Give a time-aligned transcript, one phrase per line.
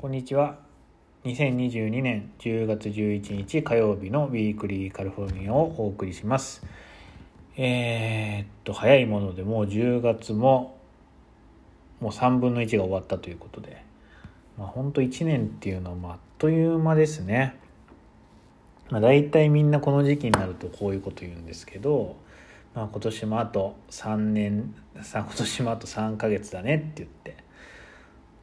[0.00, 0.60] こんにちは。
[1.24, 6.64] 2022年10月11日火曜日のウィークリーカルフォルニアをお送りします。
[7.56, 10.78] えー、っと、早いものでもう10月も
[11.98, 13.82] もう3分の1が終わったということで、
[14.56, 17.56] まあ、本当1年っていうのはまああっという間ですね。
[18.90, 22.14] まあ、大体みんなこの時期になるとこういうこと言うんですけど、
[22.72, 27.47] まあ、今年もあと3年今年もあと3ヶ月だねって言って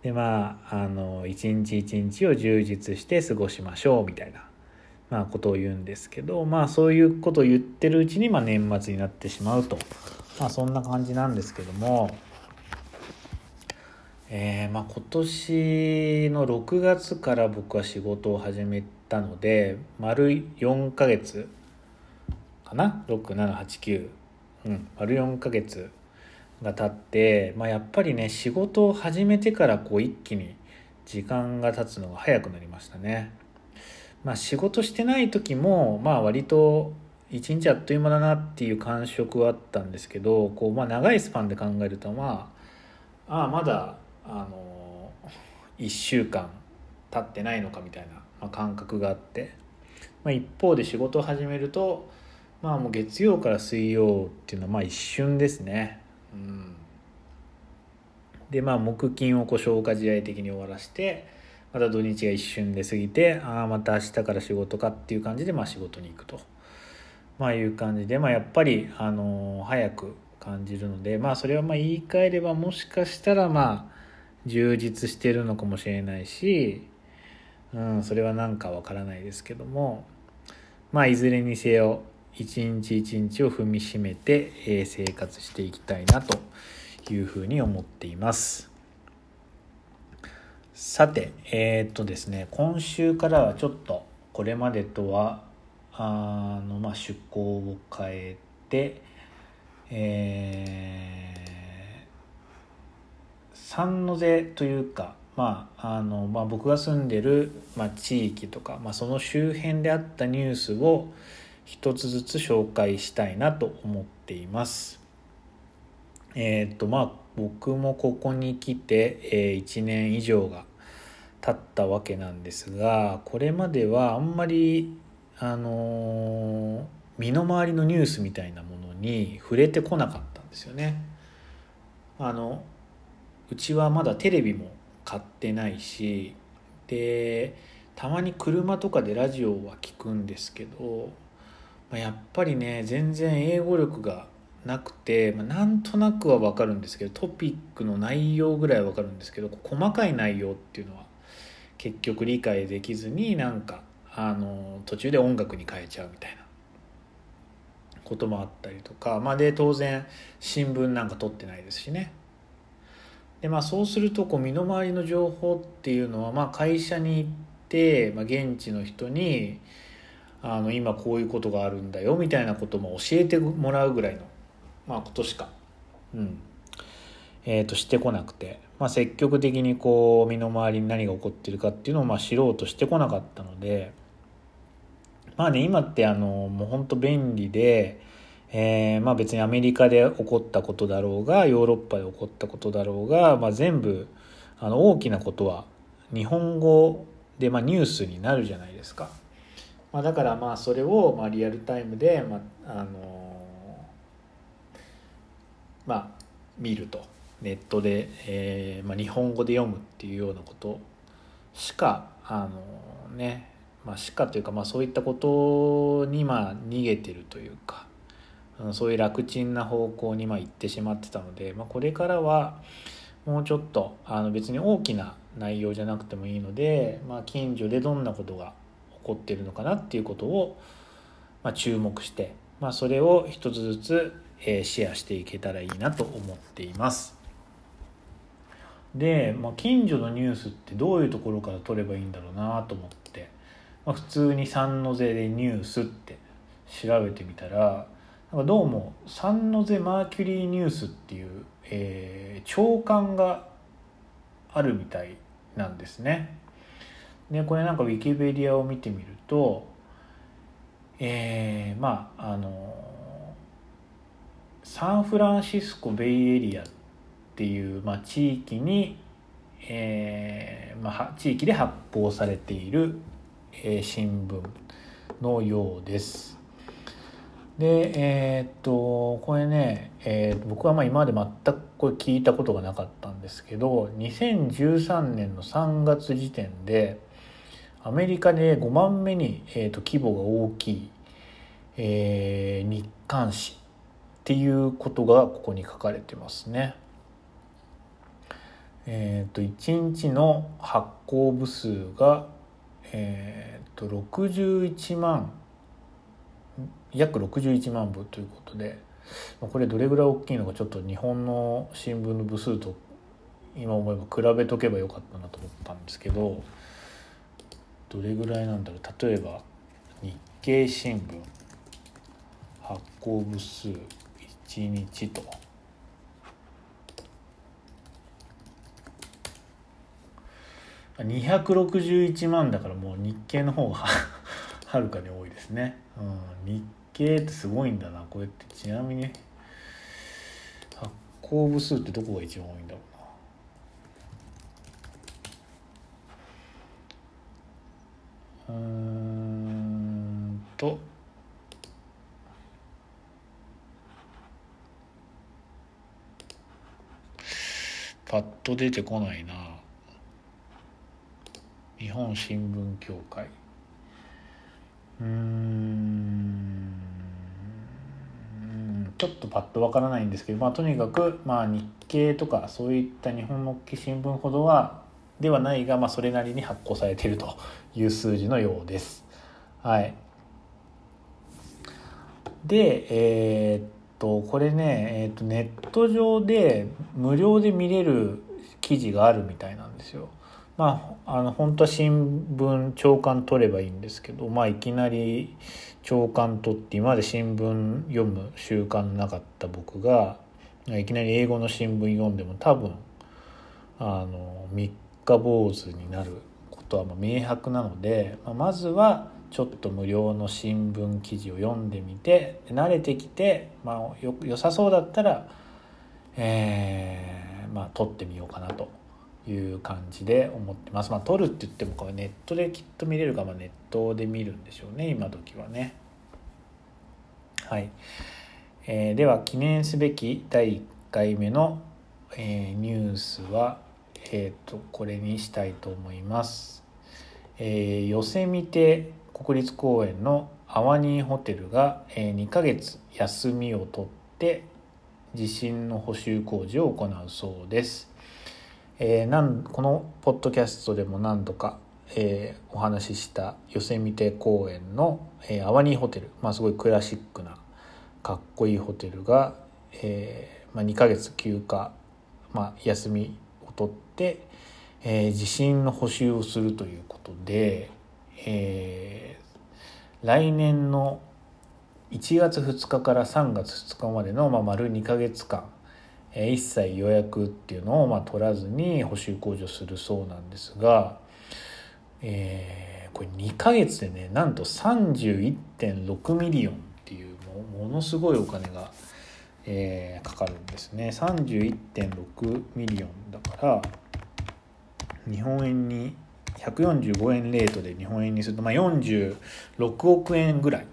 [0.06, 4.44] でまああの一日一日を充実して過ごしましょうみたいな、
[5.10, 9.80] まあ、ことを言うんですけどまあそういうことを言ってるうちに、まあ、年末になってしまうと、
[10.40, 12.16] まあ、そんな感じなんですけども。
[14.28, 21.48] えーまあ、今年の6月から僕は仕事を始めたので丸4ヶ月
[22.66, 24.10] かな？6789
[24.66, 25.92] うん丸4ヶ月
[26.62, 30.56] が経って、まあ、やっぱりね仕事を始めてからこう一気に
[31.06, 33.32] 時間が経つのが早くなりましたね。
[34.24, 36.94] まあ、仕事してない時もまあ割と
[37.30, 42.52] 一日あっという間だなっていう感触はあったんですけどこう、まあ、長いスパンで考えるとま
[43.28, 45.12] あああまだあの
[45.78, 46.50] 1週間
[47.12, 49.54] 経ってないのかみたいな、まあ、感覚があって、
[50.24, 52.10] まあ、一方で仕事を始めると
[52.64, 56.02] まあもう月曜から水曜っていうのはまあ一瞬ですね。
[58.50, 61.28] でまあ木金をこう消化試合的に終わらして
[61.74, 66.40] また土日が一瞬で過ぎてああまた明日から仕事かっていう感じでまあ仕事に行くと、
[67.38, 73.96] まあ、いう感じで、まあ、やっぱり、あの早く感じるのでまあそれはまあ言い換えればもしかしたらまあ
[74.46, 76.88] 充実してるのかもしれないし、
[77.74, 80.06] うん、それは何かわからないですけども
[80.92, 82.04] まあいずれにせよ
[82.38, 86.40] 一日一日を踏みしめて、え生活していきたいなと
[87.10, 88.70] いうふうに思っています。
[90.74, 95.44] さてえーっとですね今週からはちょっとこれまでとは
[95.94, 98.38] あの、まあ、趣向を変え
[98.68, 99.02] て
[99.90, 101.26] えー
[103.76, 111.10] 三の瀬というか、まああのまあ、僕が住んでる、まあ、地域とか、まあ、その周辺であったニュースを
[111.66, 115.00] 一つずつ紹介したいなと思っています。
[116.36, 120.66] えっ、とまあ僕もここに来て、えー1年以上が
[121.42, 124.98] 経ったわけなんですがこれまではあんまり
[125.40, 126.84] あのー
[127.18, 131.02] 身の回りのニュースみたいなものに触れてこなかったんですよね。
[132.20, 132.64] あの
[133.50, 134.72] うちはまだテレビも
[135.04, 136.36] 買ってないし
[136.88, 137.56] で
[137.96, 141.10] たまに車とかでラジオは聞くんですけど、
[141.90, 144.28] まあ、やっぱりね全然英語力が
[144.66, 151.06] なくて、まあ、なんとなくは分かるんですけどトピックの内容ぐらいは分かるんですけど細かい内容っていうのは
[151.78, 153.82] 結局理解できずになんか
[154.12, 156.46] あの途中で音楽に変えちゃうみたいな。
[158.06, 160.06] こともあったりとか、まあ、で当然
[160.40, 162.14] 新聞なんか取ってないですしね。
[163.42, 167.30] でまあそうするとこう身の回りの情報っていうのは、まあ、会社に行っ
[167.68, 169.60] て、まあ、現地の人に
[170.48, 174.22] あの今こういうことがあるんだよみたいなことも教えてもらうぐらいの、
[174.88, 175.50] まあ、ことしか、
[176.14, 176.38] うん。
[177.46, 183.92] えー、としてこなくて、まあ、積極的にこう身の回りに何が起こってるかっていうのをまあ知ろうとしてこなかったので。
[185.38, 188.00] まあね今ってあのもう本当便利で、
[188.52, 194.08] えーまあ、別にアメリカで起こったことだろうがヨーロッパで起こったことだろうが、まあ、全部
[194.60, 195.66] あの大きなことは
[196.14, 197.06] 日本語
[197.40, 199.10] で、まあ、ニュースになるじゃないですか。
[199.96, 203.86] まあ、だからまあそれをまあリアルタイムで、まああの
[205.88, 206.08] まあ、
[206.60, 207.02] 見ると。
[207.42, 210.80] ネットで、えーまあ、日本語で読むっていうようなこと
[211.54, 212.48] しかあ
[213.12, 213.52] のね
[213.86, 217.86] まあしかというか、まあ、そういったことにまあ逃げてるというか
[218.60, 222.62] うんそういう楽ちんな方向にまあ行ってしまってたので、まあ、これからは
[223.26, 228.54] もうちょっとあの別に大きな内容じゃなくてもいいので、まあ、近所でどんなことが
[229.06, 230.60] 起こってるのかなっていうことを、
[231.44, 237.16] まあ、注目して、まあ、それを一つずつ、えーシェアしていけたらいいなと思っています。
[238.96, 243.30] で、まあ、近所のニュースってどういうところから取ればいいんだろうなと思って、
[243.86, 246.18] まあ、普通に三の瀬でニュースって
[246.68, 247.88] 調べてみたら
[248.32, 253.48] なんかどうも三の瀬マーキュリーニュースっていう、えー朝刊が
[254.54, 255.18] あるみたい
[255.56, 256.38] なんですね。
[257.32, 259.68] でこれなんかウィキペディアを見てみると
[261.00, 262.96] えーまああの
[264.66, 266.66] サンフランシスコベイエリアっ
[267.36, 268.98] ていう、まあ、地域に、
[269.70, 272.98] えーまあ、地域で発行されている、
[273.54, 274.42] えー、新聞
[275.22, 276.40] のようです。
[277.60, 287.00] でえー、っとこれね、えー、僕はまあ今まで全くこれ聞いたことがなかったんですけど2013年の3月時点で
[287.88, 290.90] アメリカで5番目に、えー、と規模が大きい、
[291.78, 296.74] えー、日刊誌っていうことがここに書かれてますね。
[298.88, 302.26] えっ、ー、と1日の発行部数が、
[302.92, 305.32] えっ、ー、と61万
[306.92, 308.80] 約61万部ということで
[309.40, 312.74] これどれぐらい大きいのかちょっと日本の新聞の部数と
[313.56, 316.42] 今思えば比べとけばよかったなと思ったんですけど
[317.90, 319.42] どれぐらいなんだろう例えば
[320.02, 321.22] 日経新聞
[322.62, 325.24] 発行部数1日と。
[330.98, 333.84] 261万だからもう日経の方が
[334.66, 338.46] はるかに多いですね、うん、日経ってすごいんだなこれって。
[338.56, 339.12] ちなみに
[340.76, 340.90] 発
[341.22, 343.06] 行部数ってどこが一番多いんだろうな
[348.48, 350.80] うんと。
[358.06, 359.34] パッと出てこないな。
[361.78, 363.28] 日本新聞協会。
[365.02, 366.72] うん。
[368.98, 374.85] ちょっとパッとわからないんですけど、まあ、とにかく、まあ、日経とかそういった日本の新聞ほどは
[375.20, 377.38] ではないが、まあ、それなりに発行されていると
[377.74, 379.06] いう数字のようです。
[379.62, 379.94] はい、
[382.46, 388.22] で、えー、っとこれね、えー、っとネット上で無料で見れる
[388.62, 390.10] 記事があるみたいなんですよ。
[390.58, 395.36] まあ、あの本当は新聞朝刊取ればいいんですけど、まあ、いきなり
[395.84, 400.18] 朝刊取って今まで新聞読む習慣なかった僕が
[400.68, 402.76] いきなり英語の新聞読んでも多分
[403.80, 404.72] あの3
[405.06, 406.22] 家坊主になる
[406.52, 415.28] ことはもう明白なので、まあ、まずはちょっと無料の新聞記事を読んでみて慣れてきて、まあ、よ良さそうだったら、
[416.18, 418.70] えー、まあ、撮ってみようかなと
[419.28, 420.92] いう感じで思ってます。
[420.92, 425.76] まあ、撮るって言ってもこれネットできっと見れるか、まあ、ネットで見るんでしょうね今時はね。
[427.44, 427.70] はい、
[428.66, 430.62] えー、では記念すべき第1
[430.92, 431.62] 回目の、
[432.18, 433.65] えー、ニュースは
[434.12, 436.64] えーと、これにしたいと思います。
[437.38, 444.44] えー、ヨセミテ国立公園のアワニーホテルが、えー、2ヶ月休みを取って
[445.14, 447.90] 地震の補修工事を行うそうです。
[448.78, 451.58] えー、なんこのポッドキャストでも何度か、
[451.96, 457.38] えー、お話ししたヨセミテ公園の、えー、アワニーホテル、まあ、すごいクラシックな
[458.04, 459.36] かっこいいホテルが、
[459.74, 461.74] えーまあ、2ヶ月休暇、
[462.34, 467.70] まあ、休みを取って、えー、地震の補修をするということで、
[468.26, 471.00] えー、来年の
[471.92, 475.46] 1月2日から3月2日までの、まあ、丸2ヶ月間
[476.16, 480.98] え一切予約っていうのをまあ取らずに補修工事をするそうなんですが、
[482.02, 487.18] えー、これ2ヶ月でねなんと31.6ミリオンっていう
[487.58, 488.72] ものすごいお金が、
[489.46, 490.90] えー、かかるんですね。
[490.94, 493.62] 31.6 million だから
[495.10, 495.96] 日本円に
[496.38, 499.18] 145円レートで日本円にすると、まあ、46
[499.88, 500.68] 億円ぐらい、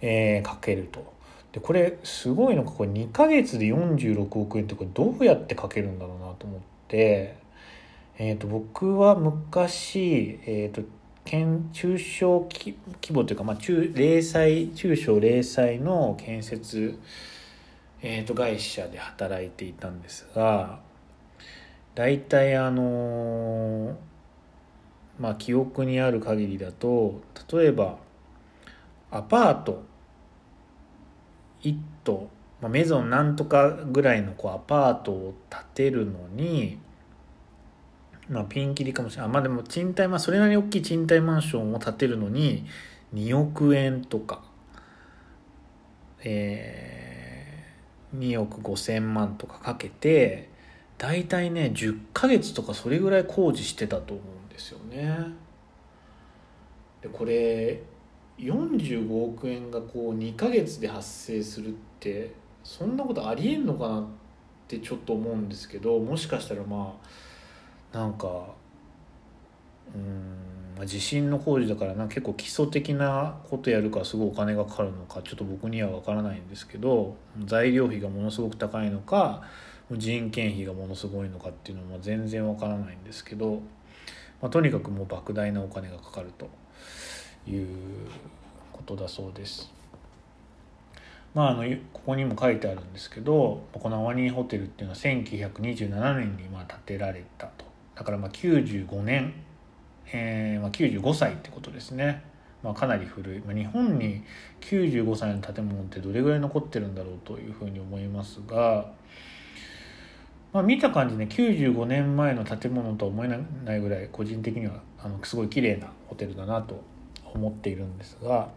[0.00, 1.16] えー、かけると。
[1.52, 7.38] でこれすごいのがこれ2ヶ月で46億円ってこれどうやってかけるんだろうなと思って、
[8.18, 10.82] えー、と僕は昔、えー、と
[11.72, 12.76] 中小規
[13.10, 16.98] 模というか、まあ、中零細中小零細の建設、
[18.02, 20.80] えー、と会社で働いていたんですが
[21.98, 23.96] 大体あの
[25.18, 27.20] まあ記憶にある限りだと
[27.52, 27.98] 例えば
[29.10, 29.82] アパート
[31.62, 36.78] 1棟、まあ、メゾンなんとかぐらいのこうアパートを建てるのに、
[38.28, 39.30] まあ、ピンキリかもしれない。
[39.32, 42.64] まあでも賃貸まあそれなりに大きい賃貸マンションを建てるのに
[43.12, 44.42] 2億円とか、
[46.22, 50.56] えー、2億5,000万とかかけて
[50.98, 55.16] 大体ね10ヶ月とかそれぐらい工事してたと思うんですよね。
[57.00, 57.80] でこれ
[58.38, 64.04] 45億円がこう2ヶ月で発生するってそんなことありえんのかなっ
[64.66, 66.94] てちょっと思うんですけどもしかしたらま
[67.92, 68.54] あなんか
[69.94, 79.42] うん地震の工事だからな結構基礎的なことやるからすごいお金がかかるのかちょっと僕には分からないんですけど材料費がものすごく高いのか
[79.92, 83.62] 人件費がものすごいのかっていうのも全然分からないんですけど、
[84.42, 86.48] まあ、とにかくもう莫大なお金がかかると
[87.50, 87.68] いう
[88.72, 89.72] ことだそうです。
[91.34, 97.64] まあ、あのここにも書いてあるんですけどこのアワニーホテルっていうのは1927年にまあ建てられたと。
[97.94, 99.34] だからまあ95年、
[100.12, 102.22] えーまあ、95歳ってことですね、
[102.62, 104.22] まあ、かなり古い、まあ、日本に
[104.60, 108.92] 95歳の建物ってどれぐらい残ってるんだろうというふうに思いますが、
[110.52, 116.82] まあ、見た感じね95年前の建物とは思えないぐらい個人的にはあのすごい綺麗なホテルだなと
[117.34, 118.48] 思っているんですが。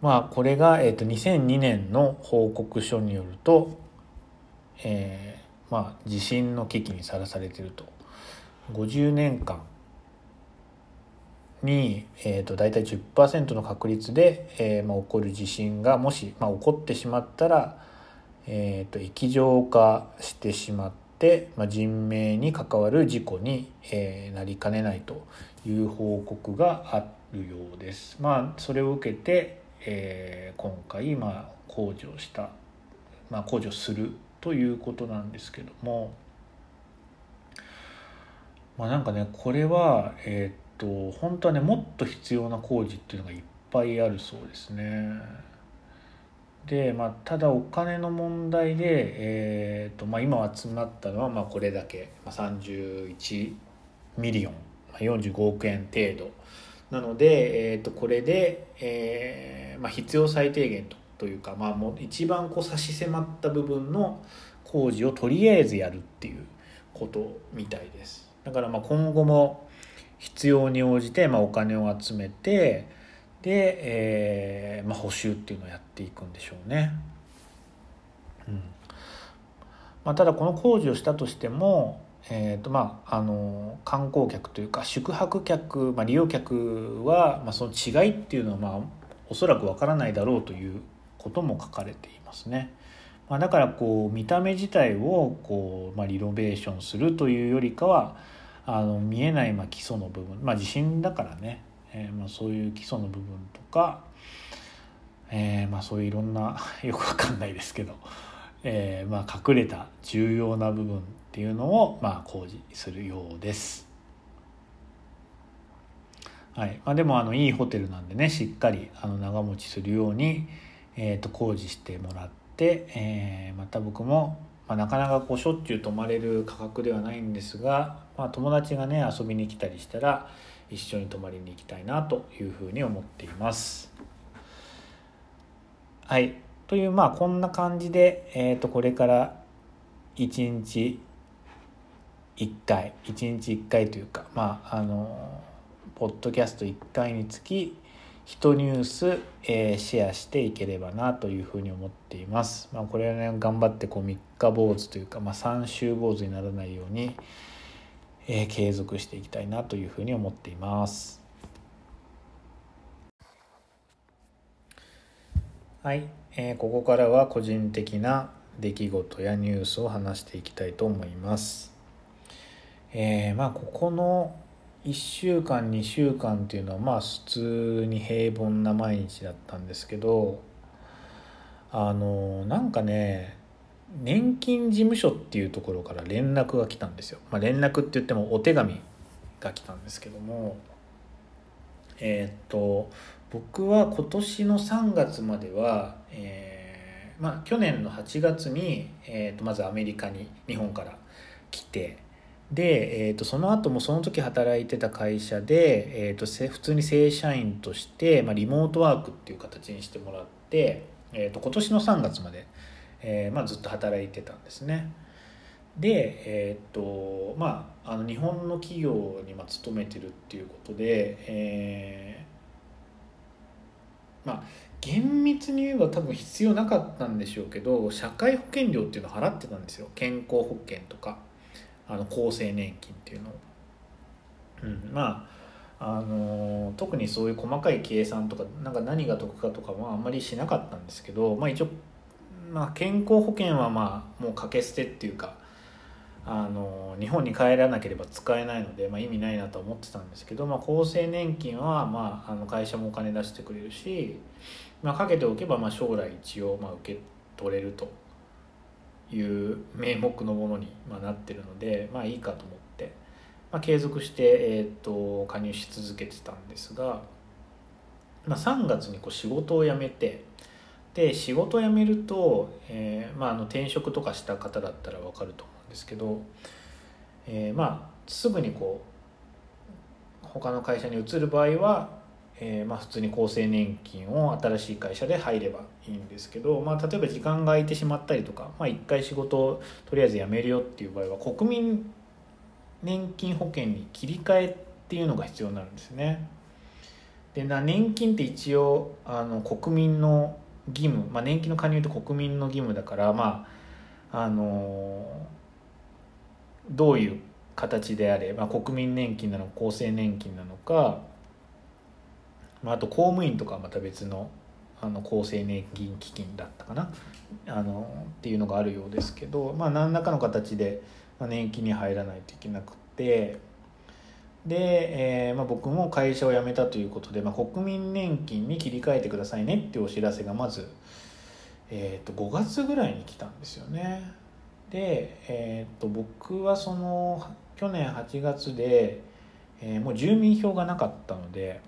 [0.00, 3.78] まあこれが、えー、と2002年の報告書によると、
[4.82, 7.84] えー、まあ地震の危機にさらされていると
[8.72, 9.62] 50年間
[11.62, 17.84] に、えー、と大体10%の確率で、えーまあ、起こる地震がもし、まあ、起こってしまったら、
[18.46, 25.26] えー、と液状化してしまって、まあ、人命に関わる事故に、えー、なりかねないと
[25.66, 28.16] いう報告があるようです。
[28.20, 32.50] まあ、それを受けてえー、今回、まあ、工事をした、
[33.30, 36.12] まあ、工事をするということなんですけども、
[38.76, 45.14] まあ、なんかねこれは、えー、っと本当はねもっと必要な工事っていうのがいっぱいあるそうですね。
[46.66, 48.84] でまあ、ただお金の問題で、
[49.16, 53.54] えーとまあ、今集まったのはまあこれだけ、まあ、31
[54.18, 54.52] ミリオン、
[54.92, 56.30] まあ、45億円程度
[56.90, 64.24] なので、えー、とこれで、えーまあ、必要最低限とというか、まあ、もう一番こう差し迫った部分の
[64.64, 66.46] 工事をとりあえずやるっていう
[66.94, 68.26] ことみたいです。
[68.42, 69.68] だからまあ今後も
[70.16, 72.88] 必要に応じてまあお金を集めて
[73.42, 76.92] で、えーまあ、補修っていうのをやっていくんでしょうね。
[78.48, 78.62] うん
[80.04, 88.80] まあ、ただこの工事をしたとしてもえーとまあ、あの観光客というか宿泊客、まあ、利用客は、まあ、その違いっていうのは、まあ、
[89.28, 90.80] おそらくわからないだろうという
[91.18, 92.72] ことも書かれていますね。
[93.28, 98.16] まあ、だからこう見た目自体をこう、まあ、リノベーションするというよりかは
[98.66, 104.04] あの見えないまあ基礎の部分、まあ、地震だからね、えー、まあそういう基礎の部分とか、
[105.30, 107.94] えー、まあそういういろんな よくわかんないですけど、
[108.62, 113.88] えー、まあ隠れた重要な部分っていうのを、まあ、工事するようです。
[116.56, 120.48] はいまあ、でもあのいいホテルなんでねしっかりあの長持ちするように、
[120.96, 130.28] えー、と工事してもらって、えー、また僕も、まあ、なかなかこうしょっちゅう泊まれる価格ではないんですが、まあ、友達がね遊びに来たりしたら
[130.70, 133.92] 一緒に泊まりに行きたいなというふうに思っています。
[136.06, 136.34] はい
[136.66, 139.36] というまあこんな感じで、えー、とこれから
[140.16, 141.00] 一日
[142.36, 145.42] 1回1日1回というかまああの
[145.94, 147.76] ポッドキャスト1回につき
[148.26, 152.68] 1ニュース、えー、シェアしていければなというふうに思っています。
[152.72, 157.16] まあ、これはね頑張ってこう3日坊主というか、まあ、3週坊主にならないように、
[158.28, 161.20] えー、継続していきたいなというふうに思っています。
[165.82, 171.72] はい、えー、ここからは個人的な出来事やニュースを話していきたいと思います。
[172.92, 174.36] えー、まあここの
[174.84, 180.42] 1週間2週間っていうのはまあ普通に平凡な毎日だったんですけど
[181.70, 183.39] あのなんかね
[184.02, 188.80] 年金事務所っていうところから連絡が来たんですよ、まあ、連絡って言ってもお手紙
[189.40, 190.56] が来たんですけども
[191.98, 192.90] えっ、と
[193.30, 200.96] 僕は今年の3月までは、えー、まあ、去年の8月に、えー、とまずアメリカに日本から
[201.50, 201.98] 来て
[202.50, 212.46] で、えーと、その後もその時働いてた会社で、えーと、普通に正社員として、まあ、リモートワークっていう形にしてもらって、えーと、今年の3月まで、
[213.02, 214.92] えーまあ、ずっと働いてたんですね。
[215.78, 224.42] で、えーとまあ、あの日本の企業に勤めてるっていうことで、えー、まあ
[224.80, 231.18] 厳密に言えば多分必要なかったんでしょうけど社会保険料っていうのを払ってたんですよ健康保険とか。
[231.90, 233.34] あの厚生年金っていうのを、
[234.62, 235.28] うん、ま
[235.80, 241.68] ああの特にそういう細かい計算とかなんか何が得かとかはあんまりしなかったんですけど、まあ、一応、
[242.52, 245.34] まあ、健康保険はまあもう掛け捨てっていうか
[246.26, 254.18] あの日本に帰らなければ使えないので、まあ、意味ないなと思ってたんですけど、まあ、厚生年金は、まあ、あの会社もお金出してくれるし、
[254.82, 257.00] まあ、かけておけば、まあ、将来一応、まあ、受け
[257.36, 257.90] 取れると
[259.10, 262.92] いう名目のものに、まあ、なってるので、まあ、いいかと思って、
[263.50, 267.00] まあ、継続して、えーと、加入し続けてたんですが、
[268.26, 270.24] まあ、3月にこう仕事を辞めて
[270.94, 276.20] で仕事辞めると、えーまあ、あの転職とかした方だったら分かると思うんですけど、
[277.26, 278.82] えー、まあすぐにこ
[280.24, 282.00] う他の会社に移る場合は
[282.42, 291.92] えー、まあ、普通に厚生年金を新しい会社で入ればいいんですけど、まあ、例えば時間が空いてしまったりとか、まあ、1回仕事をとりあえず辞めるよっていう場合は国民
[292.82, 294.56] 年金保険に切り替えっ
[294.88, 296.26] ていうのが必要になるんですね。
[297.34, 300.36] でな年金って一応あの国民の
[300.68, 303.46] 義務、まあ、年金の加入って国民の義務だからま
[304.12, 305.06] ああの
[306.70, 307.20] どういう
[307.56, 311.00] 形であれ、まあ、国民年金なのか厚生年金なのか
[312.62, 314.30] まあ、あと公務員とかはまた別の
[314.82, 316.90] あの厚生年金基金だったかな
[317.46, 320.80] あのっていうのがあるようですけど、まあ、何らかの形で
[321.20, 323.38] 年金に入らないといけなくて
[324.46, 330.68] で、えーまあ、僕も会社を辞めたということで、まあ、国民年金に切り替えてくださいねっていうお知らせがまず、
[331.70, 334.12] えー、と5月ぐらいに来たんですよね。
[334.70, 339.00] で、えー、と僕はその去年8月で、
[339.60, 341.60] えー、もう住民票がなかったので。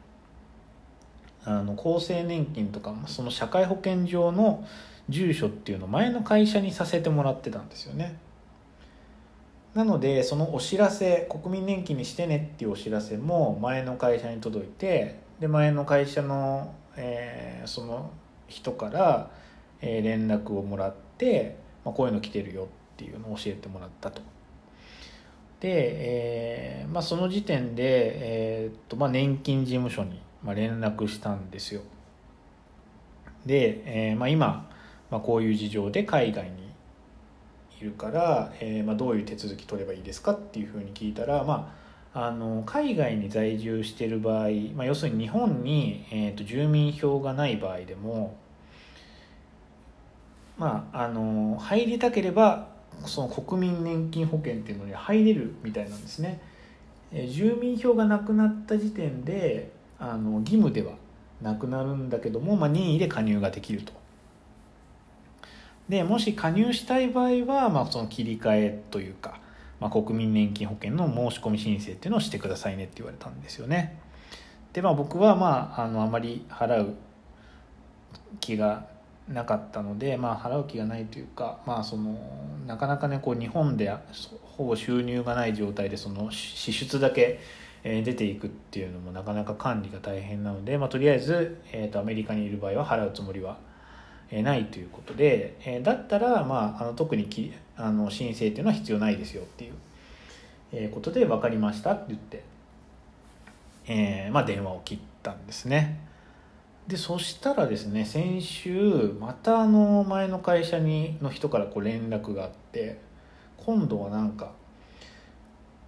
[1.45, 4.65] あの厚生年金とかその社会保険上の
[5.09, 8.17] 住所っていうのを前の会社にさせてもらってたんですよね
[9.75, 18.11] なのでそのお知らせ国民年金にしてねっていうお知らせも前の会社に届いてで前の会社の、えー、その
[18.49, 19.31] 人から、
[19.81, 24.21] えー、連絡をもらって、まあ、こういうの来てるよっていうのを教えてもらったと。
[25.61, 31.83] で、えーまあ、その時点で、えーっとまあ、年金事務所にまあ、連絡したんですよ
[33.47, 34.71] で、えーまあ、今、
[35.11, 36.62] まあ、こういう事情で海外に
[37.83, 41.75] いるから、えーまあ、どういう手続き取ればいいですかっていうふうに聞いたら、ま
[42.15, 48.37] あ、あの海外に在住してる場合、まあ、要するに日本に、えーと、住民票がない場合でも
[50.59, 52.69] まああの入りたければ
[53.07, 56.41] その国民年金保険っていうのに入れるみたいなんですね。
[57.11, 60.93] え住民票がなくなった時点であの義務では
[61.41, 64.02] なくなるんだけども、まあ、任意で加入ができると。
[65.93, 69.39] でもし加入したい場合は、まあ、その切り替えというか、
[69.79, 74.01] まあ、国民年金保険の申し込み申請っていうのをしてくださいねって言われたんですよね。
[74.73, 76.95] でまあ僕はまああのあまり払う
[78.41, 78.87] 気が
[79.29, 82.19] なかったので、まあ、払う気がないというか、まあ、その
[82.67, 83.95] なかなかねこう日本で
[84.45, 87.39] ほぼ収入がない状態でその支出だけ
[87.85, 93.59] 出ていくっていうのもなかなか管理が大変なので、まあ、とりあえず、えーと、アメリカにいる場合は払うつもりは、
[94.41, 99.75] ないということで、え、だったら、まあ、あの特にきあの申請っていうのは必要ないですよっていう、
[100.73, 102.45] えことで分かりましたって言って、
[103.87, 106.01] えーまあ、電話を切ったんですね。
[106.89, 112.99] でそしたらですね先週またあの前の会社にの人からこう連絡があって
[113.57, 114.51] 今度はなんか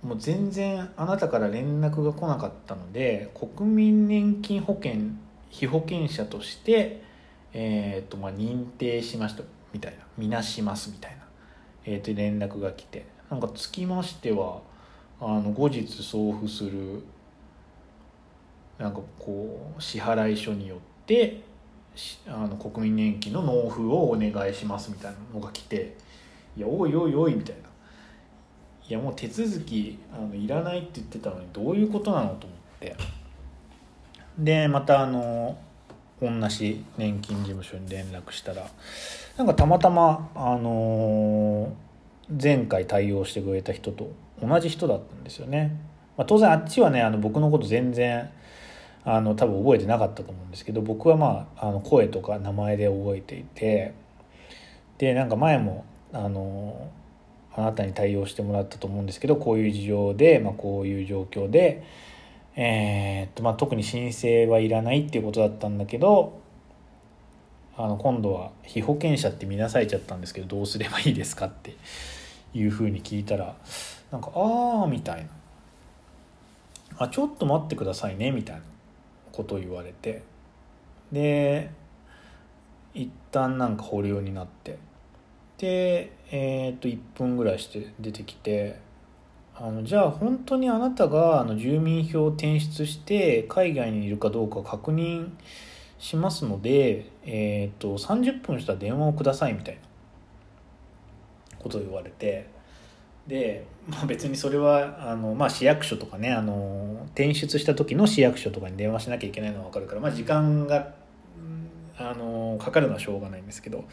[0.04, 4.92] もう全然あなたから連絡が来なかったので国民年金保険
[5.54, 7.03] 被保険者として、
[7.54, 11.18] えーとまあ、認定しましたみたいなみなしますみたいな、
[11.84, 14.60] えー、と連絡が来てなんかつきましては
[15.20, 17.02] あの後日送付する
[18.76, 21.42] なんかこう支払い書によって
[22.26, 25.96] あの国民年金の納付をお願いしますみたいなのが来て
[26.56, 27.64] いやおいおいおいみたいな。
[28.86, 32.96] いやもう手続きあのいらないって言ってたのにどういうことなのと思って。
[34.38, 35.56] でまたあの
[36.30, 38.68] 同じ年金事務所に連絡したら
[39.36, 41.74] なんかたまたまあの
[42.40, 44.10] 前回対応してくれた人と
[44.42, 45.76] 同じ人だったんですよね、
[46.16, 48.30] まあ、当然あっちはねあの僕のこと全然
[49.04, 53.94] あの多分覚えてなかったと思うんですけど僕はまああの声とか名前で覚えていて
[54.98, 56.90] でなんか前もあの
[57.56, 61.84] あなたに対応してもらったと思うんですけどこういう事情で、まあ、こういう状況で、
[62.56, 66.40] えー、っとまあ、特に申請はいらないっていうことだったんだけど
[67.76, 71.76] あの今度は被保険者って見なされちゃったんですけどどうすればいいですかって
[72.54, 73.56] いうふうに聞いたら
[74.12, 75.28] なんか「ああ」みたいな
[76.98, 78.62] 「あちょっと待ってくださいね」みたいな
[79.32, 80.22] ことを言われて。
[81.12, 81.70] で
[82.94, 84.78] 一旦なんか保留になって。
[85.58, 88.78] でえー、っと1分ぐらいして出てきて
[89.56, 95.30] あのじゃあ本当にあなたがあの住民票を転出して海外にいるかどうか確認
[95.98, 99.80] しますので、えーと、30分したら電話をくださいみたいな
[101.60, 102.48] ことを言われて
[103.28, 110.94] で、まあ、別にそれはあの、まあ、市役所とかねあの転出した時の市役所とかに電話しなきゃいけないのは分かるから、まあ、時間が
[111.96, 113.84] あのかかるのはしょうがないんですけど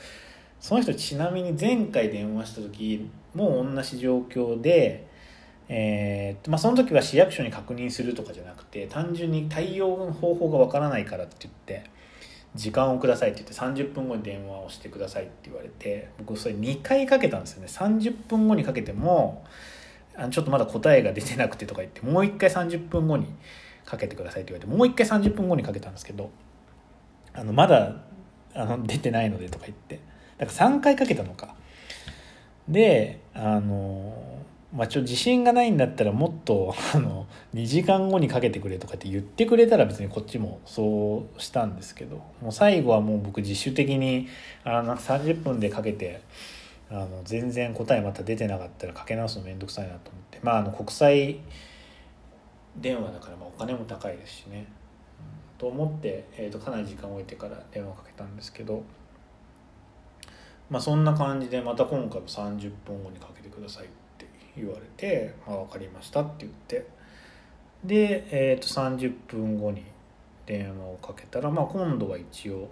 [0.59, 5.10] その人ちなみに前回電話した時も同じ状況で。
[5.73, 11.89] えーまあ、その時は市役所に確認するとかじゃなくて単純に対応の方法がわからないからって言って
[12.55, 17.69] 時間をくださいって言って30分後に電話をしてくださいって言われて僕それ2回かけたんですよね。
[17.69, 19.45] 30分後にかけても
[20.17, 23.27] あちょっとまだ答えが出てなくてとか言ってもう1回30分後に
[23.85, 26.31] かけてくださいって言われてもう1回30分後にかけたんですけど
[27.31, 27.95] あのまだ
[28.53, 30.01] あの出てないのでとか言って
[30.37, 31.55] だから3回かけたのか。
[32.67, 34.30] であの
[34.73, 44.29] まあ、ちょ自信がないんだったらもっとあの2時間後にかけてくれとかって言ってくれたら別にこっちもそうしたんですけどもう最後はもう僕自主的に
[44.63, 46.21] あの30分でかけて
[46.89, 51.39] あの全然答えまた出てなかったらかけ直すの面倒くさいなと思ってまああの国際
[52.77, 58.83] 電話だからまあお金も高いですしね、うん、と思って、えー、とかなり時間を置いてから電話をかけたんですけど。
[60.69, 63.89] まあ、そんな感じでまた今回も30分後にかけてくださいっ
[64.55, 66.85] 言われて「あ分かりました」って言って。
[67.83, 69.83] で、えー、と30分後に
[70.45, 72.69] 電話をかけたら、まあ、今度は一応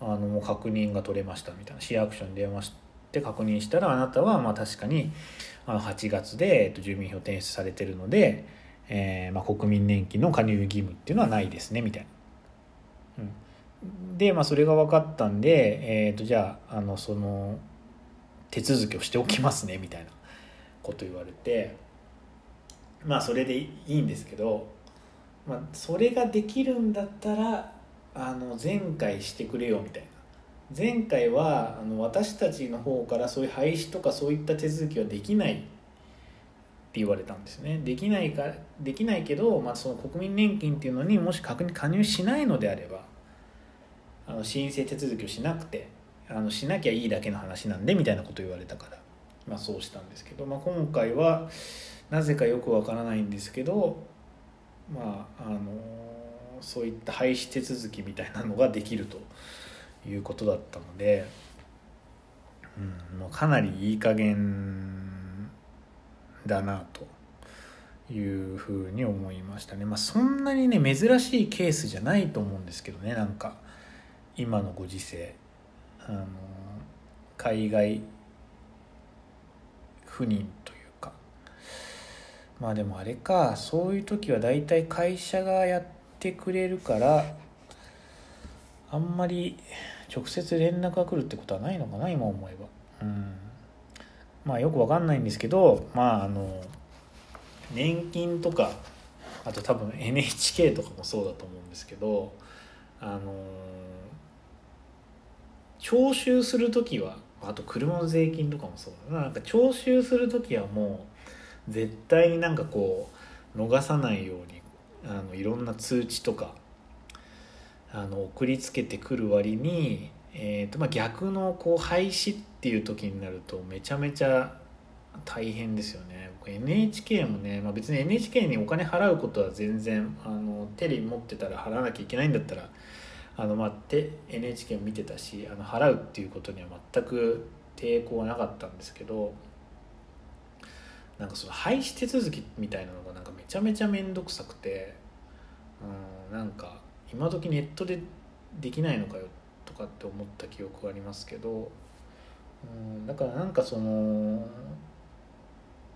[0.00, 2.72] あのもう確認が取れましたみたいな市役所に電話し
[3.12, 5.12] て確認したらあなたはまあ確かに
[5.66, 8.44] あの8月で、えー、と住民票転出されてるので、
[8.88, 12.06] えーまあ、国民年金の加入義務っていうのはないですねみたい
[13.16, 13.24] な。
[13.24, 13.26] う
[14.14, 17.58] ん、で、まあ、それが分かったんで、えー、とじゃああのその
[18.50, 20.10] 手続きをしておきますねみたいな。
[20.84, 21.74] こと言われて
[23.04, 24.68] まあそれでいいんですけど、
[25.46, 27.72] まあ、それができるんだったら
[28.14, 30.08] あの前回してくれよみたいな。
[30.76, 35.64] 前回はあの私たちの方からそういう廃止とかそういった手続きはできないって
[36.94, 37.80] 言われたんですね。
[37.84, 38.44] できないか
[38.80, 43.04] できないけど、まあ、その国民年金っていうのにもし確認加入しないのであれば
[44.26, 45.88] あの申請手続きをしなくて
[46.28, 49.03] あのしなきゃいいだけの話なんでみたいなこと言われたから。
[49.48, 51.50] まあ、そうしたんですけど、まあ、今回は
[52.10, 53.98] なぜかよくわからないんですけど
[54.92, 55.60] まああの
[56.60, 59.18] そういった廃止手続きみたいなのができると
[60.08, 61.26] いうことだったので、
[63.12, 65.50] うん、もうかなりいい加減
[66.46, 67.06] だなと
[68.12, 69.84] いうふうに思いましたね。
[69.84, 73.56] まあ、そんなにね珍しいケースじゃないと思うんですけどねなんか
[74.36, 75.34] 今のご時世
[76.00, 76.26] あの
[77.36, 78.00] 海外
[80.16, 81.10] 不妊というか。
[82.60, 85.82] まあでもあれかそういう時は大体会社がやっ
[86.20, 87.34] てくれるから
[88.92, 89.58] あんまり
[90.14, 92.66] 直接連絡が来るってことはないのかな今思えば。
[93.02, 93.34] うん。
[94.44, 96.62] まあよくわかんないんですけどまああの
[97.72, 98.70] 年金とか
[99.44, 102.32] あと多分 NHK とかもそうだと思うんですけど
[103.00, 103.32] あの
[105.80, 107.16] 徴収する時は
[107.48, 109.22] あと車の税金とかもそうだな。
[109.24, 111.06] なんか徴収する時はも
[111.68, 113.10] う絶対になんかこ
[113.54, 114.62] う逃さないように
[115.06, 116.54] あのいろんな通知とか
[117.92, 124.56] あの送りつけてくる割に、えーとまあ、逆のこう廃止っていう時になるとめちゃめちゃ
[125.24, 126.32] 大変ですよね。
[126.40, 132.68] 僕 NHK もね、まあ、別に NHK にお金払うことは全然あのテレビ持ってたら払わなきゃいけないんだったら
[133.36, 133.72] あのまあ、
[134.28, 139.34] NHK を見てたしあの払うっていうことには全く抵抗はなかったんですけど
[141.18, 144.94] なんかその廃止手続きみたいなのがなんかめちゃめちゃ面倒くさくて
[146.30, 146.80] うんなんか
[147.12, 148.00] 今時ネットで
[148.60, 149.24] できないのかよ
[149.64, 151.70] とかって思った記憶がありますけど
[152.64, 154.46] うんだからなんかその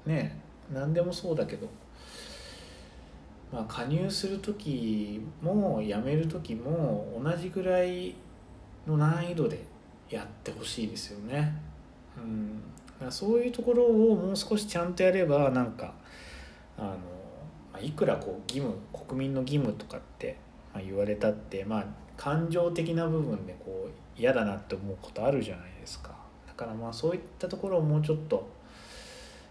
[0.07, 0.41] ね
[0.73, 1.69] 何でもそうだけど
[3.53, 8.15] まあ、加入する時も辞める時も同じぐらい
[8.87, 9.65] の難易度で
[10.11, 11.55] やってほしいですよね。
[13.01, 15.95] うん、そういうところをもう少しちゃんとやればなんか
[16.77, 16.89] あの、
[17.73, 20.37] まあ、いくらこう義務国民の義務とかって
[20.85, 26.11] 言われたってまあ感情的な部分でこう嫌だなって思うことあるじゃないですか。
[26.47, 28.49] だからまあそういったところをもうちょっと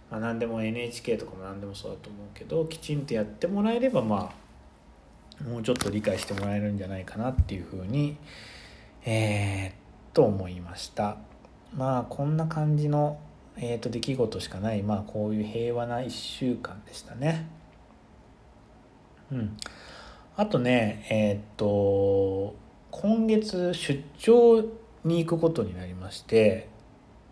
[0.09, 4.31] まあ、何でも NHK とかも何でもそうだと思うけどきちんとやってもらえればま
[5.41, 8.17] あもうちょっと理解してもらえるんじゃないかなっていうふうに
[9.09, 11.15] えー、と思いました。
[11.73, 13.19] まあこんな感じの、
[13.55, 17.47] えーと、出来事しかないまあこういう平和な1週間でしたね。
[19.31, 19.57] うん。
[20.35, 22.55] あとねえっ、と
[22.91, 24.65] 今月出張
[25.05, 26.67] に行くことになりまして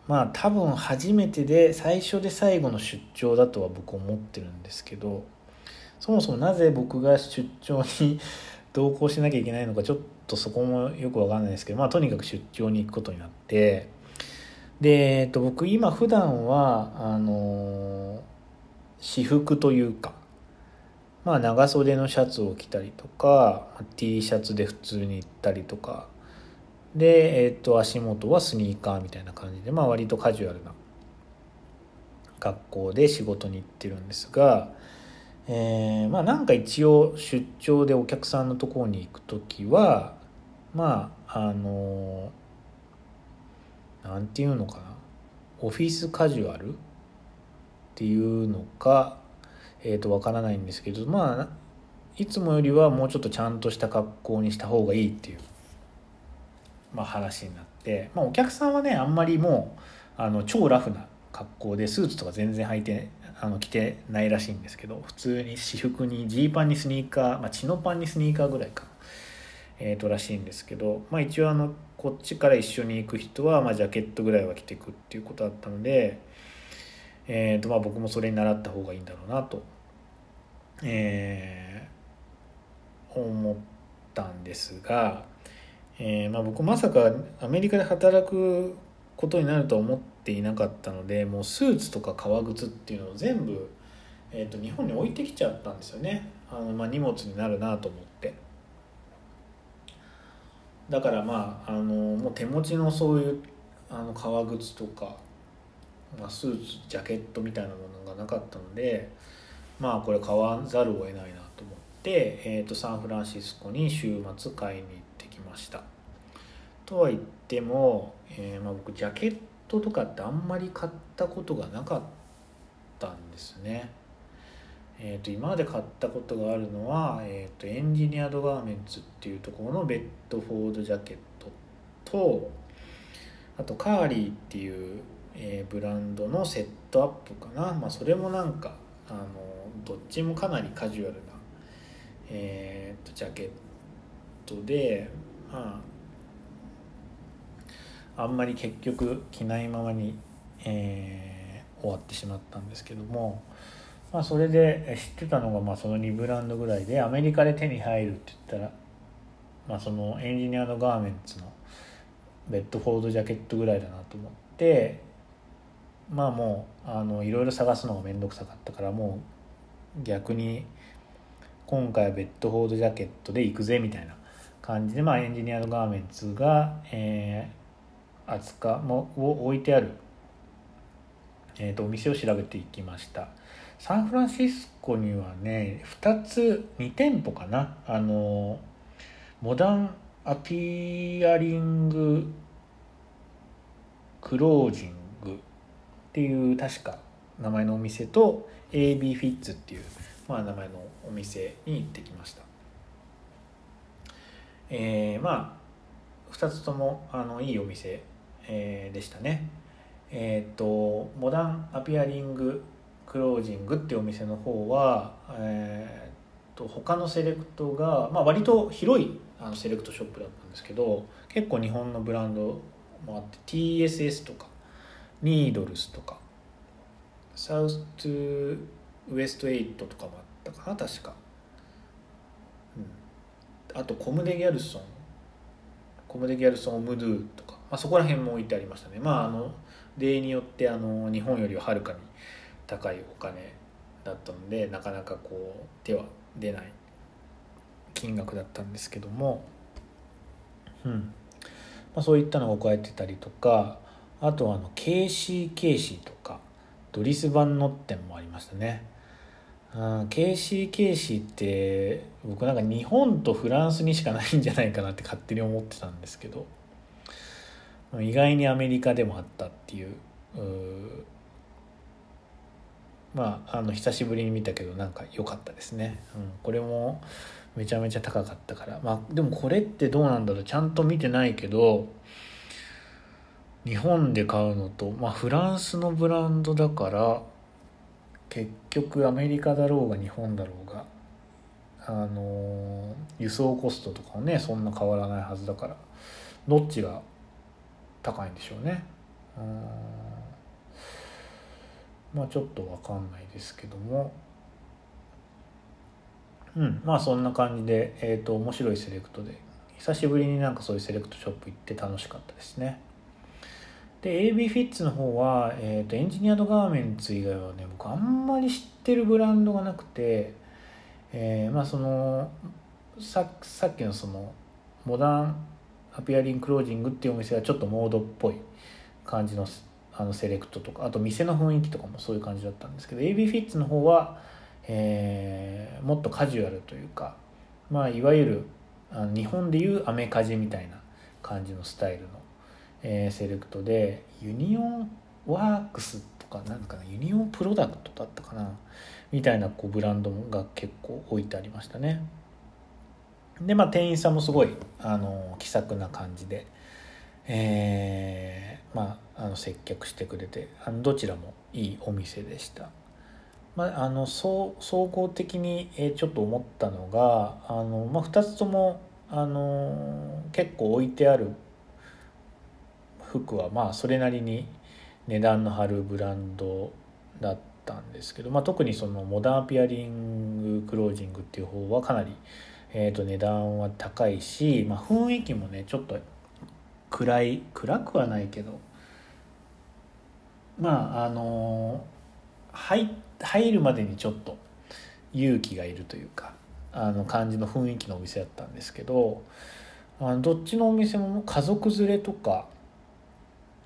[0.08, 5.24] まあ多分初めてで最初で最後の出張だとは僕思ってるんですけど
[6.00, 8.20] そもそもなぜ僕が出張に
[8.74, 13.90] 同行しなきゃいけないのかちょっとそこもよくわかんないですけどまあとにかく出張に行くことになって
[14.82, 18.22] で、えっと、僕今普段はあの
[19.00, 20.14] 私服というか
[21.24, 26.08] まあ長袖のシャツを着たりとか T シャツで普通に行ったりとか
[26.96, 30.72] で、えっと、足元はスニーカーみたいな感じで、まあ、割とカジュアルな
[32.40, 34.72] 学校で仕事に行ってるんですが、
[35.48, 40.16] えー、まあなんか一応出張でお客さんのところに行く時は
[40.74, 42.32] まああの
[44.04, 44.84] 何て言うのかな
[45.62, 46.78] オフィスカジュアルっ
[47.96, 49.18] ていうのか
[49.84, 51.48] え、ー、とわからないんですけどまあ
[52.18, 55.40] いつもよりはもうちょっとちゃんとした格好にした方がいいっていう
[56.96, 63.10] まあ、話になって、まあ、お客さんはねあんまりもうあの超ラフな格好でスーツとか全然履いて
[63.42, 68.86] あの着てないらしいんですけど普通に私服にジーパンにスニーカー、まあ、チノパンにスニーカーぐらいか
[69.80, 76.20] えー、とらしいんですけど、まあ、一応あのこっちから一緒に行く人は、まあ、ジャケットぐらいは着ていくっていうことだったので、
[77.28, 79.64] えーとまあ、僕もそれに習った方がいいんだろうなと、
[80.84, 83.56] えー、思っ
[84.14, 85.35] たんですが。
[85.98, 88.76] えー、まあ、僕まさかアメリカで働く
[89.16, 93.70] ことになるとは思っていなかったのでもうスーツとか革靴っていうのを全部、
[94.32, 96.30] えー、と日本に置いてきちゃったんですよね。
[96.52, 98.34] あの、まあ、荷物になるなと思って。
[100.90, 103.44] だからまああのもう手持ちのそういう
[103.90, 105.16] あの革靴とか、
[106.20, 109.10] まあ、スーツジャケットみたいなものがなかったので
[109.80, 115.05] まあこれ買わざるを得ないなと思って、えー、とサンフランシスコに週末買いに行って
[115.40, 115.84] ました。
[116.86, 122.02] とは言っても、えー、まあ、僕ジャケットとかってあんまり買ったことがなかっ
[123.00, 123.90] たんですね。
[125.00, 131.52] えー、と今まで買ったことがあるのは、えー、とエンジニアドガーメンツっていうところのベッドフォードジャケット
[132.06, 132.50] と
[133.58, 135.02] あとカーリーっていう、
[135.36, 138.76] えー、ブランドのセットアップかな、まあ、それもなんか
[139.10, 139.20] あの
[139.84, 141.20] どっちもかなりカジュアルな、
[142.30, 143.50] えー、とジャケッ
[144.46, 145.10] トで
[148.18, 150.18] あんまり結局着ないままに、
[150.64, 153.44] えー、終わってしまったんですけども、
[154.14, 158.72] まあ、それで知ってたのがまあその2ブランドぐらいでアメリカで手に入るって言ったら、
[159.68, 161.52] まあ、そのエンジニアのガーメンツの
[162.48, 165.04] ベッドフォードジャケットぐらいだなと思って
[166.10, 166.68] まあも
[167.20, 169.20] ういろいろ探すのが面倒くさかったからも
[170.00, 170.64] う逆に
[171.66, 174.15] 今回はベッドフォードジャケットで行くぜみたいな
[174.66, 179.92] 感じで、まあ、エンジニアのガーメンツが、えー、扱もを置いてある、
[181.60, 183.28] えーと、お店を調べていきました。
[183.78, 187.78] サンフランシスコにはね2つ2店舗かな。
[187.86, 188.60] あの
[189.42, 192.34] モダンアピアリング
[194.20, 195.36] クロージングっ
[196.12, 196.98] ていう確か
[197.40, 199.84] 名前のお店と AB フィッツっていう、
[200.28, 200.74] まあ、名前の
[201.08, 202.45] お店に行ってきました。
[204.70, 205.58] えー、ま
[206.32, 208.04] あ2つともあのいいお店、
[208.48, 209.50] えー、でしたね。
[210.12, 212.64] えっ、ー、とモダンアピアリング
[213.06, 222.62] クロージングっていうお店の方は、えーと、他のセレクトが、まあ、割と広いあのセレクトショップだったんですけど結構日本のブランド
[223.06, 224.48] もあって TSS とか
[225.22, 226.18] ニードルスとか
[227.36, 228.58] サウストゥ
[229.12, 231.14] ウエスト8とかもあったかな確か。
[233.76, 234.82] あとコムデ・ギャルソン。
[236.08, 239.00] コムデ・ギャルソン・ムドゥとか、まあ、そこら辺も置いてありましたね。
[239.00, 239.52] まああの
[239.98, 242.00] 例によってあの日本よりははるかに
[242.66, 243.54] 高いお金
[244.04, 246.06] だったのでなかなかこう手は
[246.38, 246.72] 出ない。
[247.94, 249.44] 金額だったんですけども、
[250.84, 251.14] うん。
[251.96, 253.80] まあ、そういったのが置かれてたりとか
[254.20, 256.40] あとあの KCKC とか
[256.92, 258.86] ドリス・バンノッテンもありましたね。
[259.76, 266.46] KCKC って僕なんか日本とフランスにしかないんじゃないかなって勝手に思ってたんですけど
[268.00, 269.96] 意外にアメリカでもあったっていう
[273.14, 277.02] まああの久しぶりに見たけどなんか良かったですね、うん、これも
[277.56, 278.80] めちゃめちゃ高かったから。
[278.84, 280.44] まあでもこれってどうなんだろう。
[280.44, 281.88] ちゃんと見てないけど
[283.66, 287.22] 日本で買うのと、まあ、フランスのブランドだから
[288.30, 290.84] 結局アメリカだろうが日本だろうが
[291.88, 295.78] あの輸送コストとかはねそんな変わらないはずだから
[296.48, 297.02] どっちが
[298.04, 298.84] 高いんでしょうね。
[299.38, 299.66] うん。
[302.14, 304.12] まあちょっと分かんないですけども。
[306.56, 306.82] うん。
[306.86, 309.40] まあそんな感じで、えーと、面白いセレクトで
[309.80, 312.80] 久しぶりになんかそういうセレクトショップ行って楽しかったですね。
[314.06, 320.32] で AB フィッツの方は、えーと、エンジニアードガーメンツ以外はね僕あんまり知ってるブランドがなくて、
[321.12, 322.30] えー、まあその
[323.00, 324.32] ささっきのその
[324.86, 325.36] モダン
[325.92, 328.36] アピアリンクロージングっていうお店はちょっとモードっぽい
[329.04, 329.48] 感じの
[329.98, 334.20] あのセレクトとかあと店の雰囲気とかもそういう感じだったんですけど AB フィッツの方は
[334.68, 337.16] えー、もっとカジュアルというか、
[337.70, 338.46] まあ、いわゆる
[338.92, 340.80] あの日本でいうアメカジみたいな
[341.22, 342.08] 感じのスタイルの、
[342.88, 344.92] えー、セレクトでユニオン
[345.26, 348.56] ワークスとかなんかなユニオンプロダクトだったかな
[349.12, 352.06] みたいなこうブランドが結構置いてありましたね。
[353.42, 356.46] でまあ店員さんもすごいあの気さくな感じで
[357.28, 362.70] えー、まああの接客してくれてあのどちらもいいお店でした。
[363.56, 371.32] まあ、あの総総合的にちょっと思ったのがあの、まあ、2つともあの結構置いてある
[373.20, 374.48] 服はまあそれなりに
[375.08, 376.72] 値段の張るブランド
[377.22, 382.12] だったんですけど、まあ、特にそのモダンアピアリングクロージングっていう方はかなり、
[382.74, 385.98] えー、と値段は高いし、まあ、雰囲気もねちょっと
[386.90, 388.60] 暗い暗くはないけど
[390.60, 391.86] まああの
[392.52, 394.38] 入入るまでにちょっと
[395.14, 396.34] 勇気がいるというか
[396.74, 399.24] あの感じの雰囲気のお店だったんですけど
[400.00, 402.48] あのどっちのお店も家族連れとか、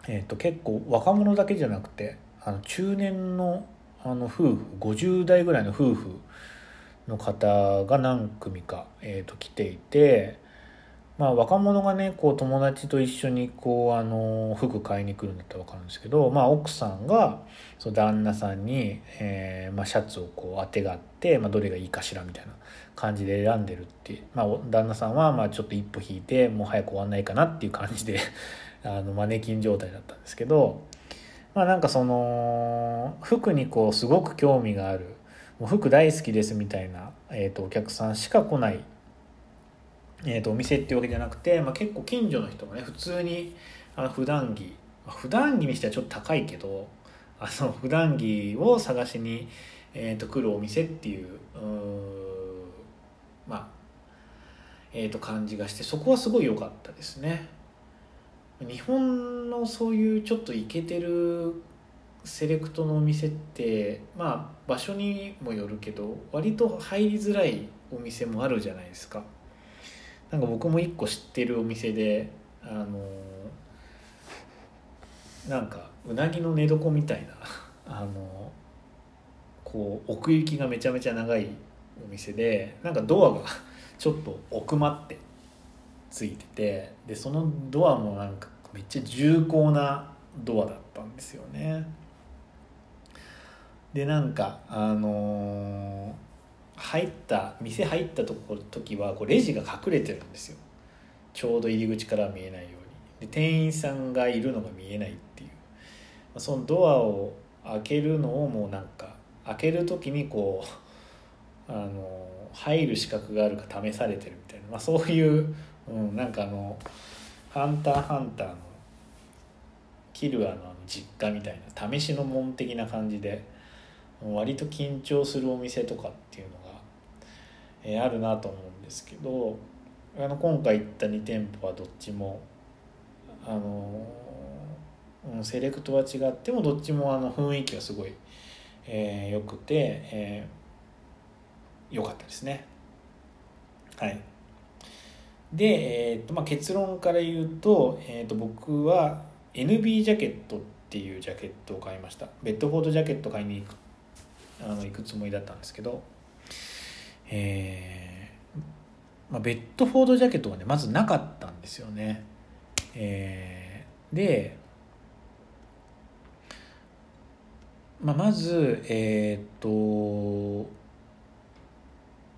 [0.07, 3.65] えー、と結構若者だけじゃなくてあの中年の
[4.03, 6.19] あの夫婦50代ぐらいの夫婦
[7.07, 10.39] の方が何組か、えー、と来ていて
[11.19, 17.41] まあ、若者がねこう友達と一緒にこうあの服買いに来るんだったら分かるんですけど、まあ、奥さんが
[17.77, 22.53] その旦那さんに、えーまあ、シャツをこうあてがって、まあ、どれがいいかしらみたいな
[22.95, 28.21] 感じで選んでるっていう、まあ、旦那さんはまあちょっと一歩引いてもう早く終わんないかなっていう感じで
[28.83, 30.81] あのマネキン状態だったんですけど、
[31.53, 35.15] まあ、なんかその服にこうすごく興味がある
[35.59, 38.83] もう服大好きですみたいな、えー、とお客さんしか来ない
[40.25, 43.55] えー、とお店っていうわけじゃなくて、まあ、結構近所の人がね普通に
[43.95, 44.75] あの普段着
[45.07, 46.87] 普段着にしてはちょっと高いけど
[47.39, 49.47] あの普段着を探しに、
[49.93, 51.39] えー、と来るお店っていう
[53.47, 53.67] まあ
[54.91, 57.47] えー、と感じがしてそこはすごい良かったですね。
[58.67, 61.53] 日本のそういうちょっとイケてる
[62.25, 69.23] セレクトのお店ってまあ場所にもよるけど割と入りづらいお店もあるじゃないですか。
[70.29, 72.29] なんか僕も一個知ってるお店で
[72.61, 72.99] あの
[75.47, 77.33] なんかうなぎの寝床みたいな
[78.01, 78.51] あの
[79.63, 81.47] こう奥行きがめちゃめちゃ長い
[82.03, 83.45] お店でなんかドアが
[83.97, 85.17] ちょっと奥まって
[86.09, 90.11] ついててでそのドアもなんかめっちゃ重厚な
[90.43, 91.85] ドアだったんですよね。
[93.93, 96.29] でなんかあのー
[96.79, 100.57] 入った店入ったとこ時はこうレジが隠れてるんですよ。
[101.33, 102.69] ちょうど入り口から見えないよ
[103.19, 103.27] うに。
[103.27, 106.39] で店員さんがいるのが見えないっていう。
[106.39, 107.33] そのドアを
[107.65, 109.13] 開けるのをもうなんか
[109.45, 110.63] 開ける時にこ
[111.67, 115.53] う あの入る資格があるか試されてるみたいな、まあ、そういう、
[115.89, 116.77] うん、なんかあの
[117.51, 118.55] 「ハンターハンター」の
[120.13, 123.43] キルアの実家みたいな試しの門的な感じで
[124.21, 126.69] 割と緊張するお店とかっていうのが
[127.83, 129.57] えー、あるなと思うんですけど
[130.17, 132.39] あの今回行った2店舗はどっちも
[133.45, 134.05] あの、
[135.33, 138.13] うん、セレクトは違ってもどっちもあの雰囲気がすごい、
[138.85, 139.75] えー、よくて、
[140.11, 142.65] えー、よかったですね。
[143.97, 144.19] はい。
[145.53, 145.65] で、
[146.11, 149.23] えーとまあ、結論から言うと,、えー、と僕は
[149.53, 152.27] NB ジャケットっていうジャケットを買いました。
[152.43, 153.75] ベッドフォードジャケット買いに行く
[154.61, 156.01] あの行くつもりだったんですけど
[157.29, 158.59] えー、
[159.31, 162.23] まあ、ベッドフォードジャケットがねまずなかったんですよね、
[162.95, 164.57] えー、で、
[168.03, 169.69] まあ、まずえっ、と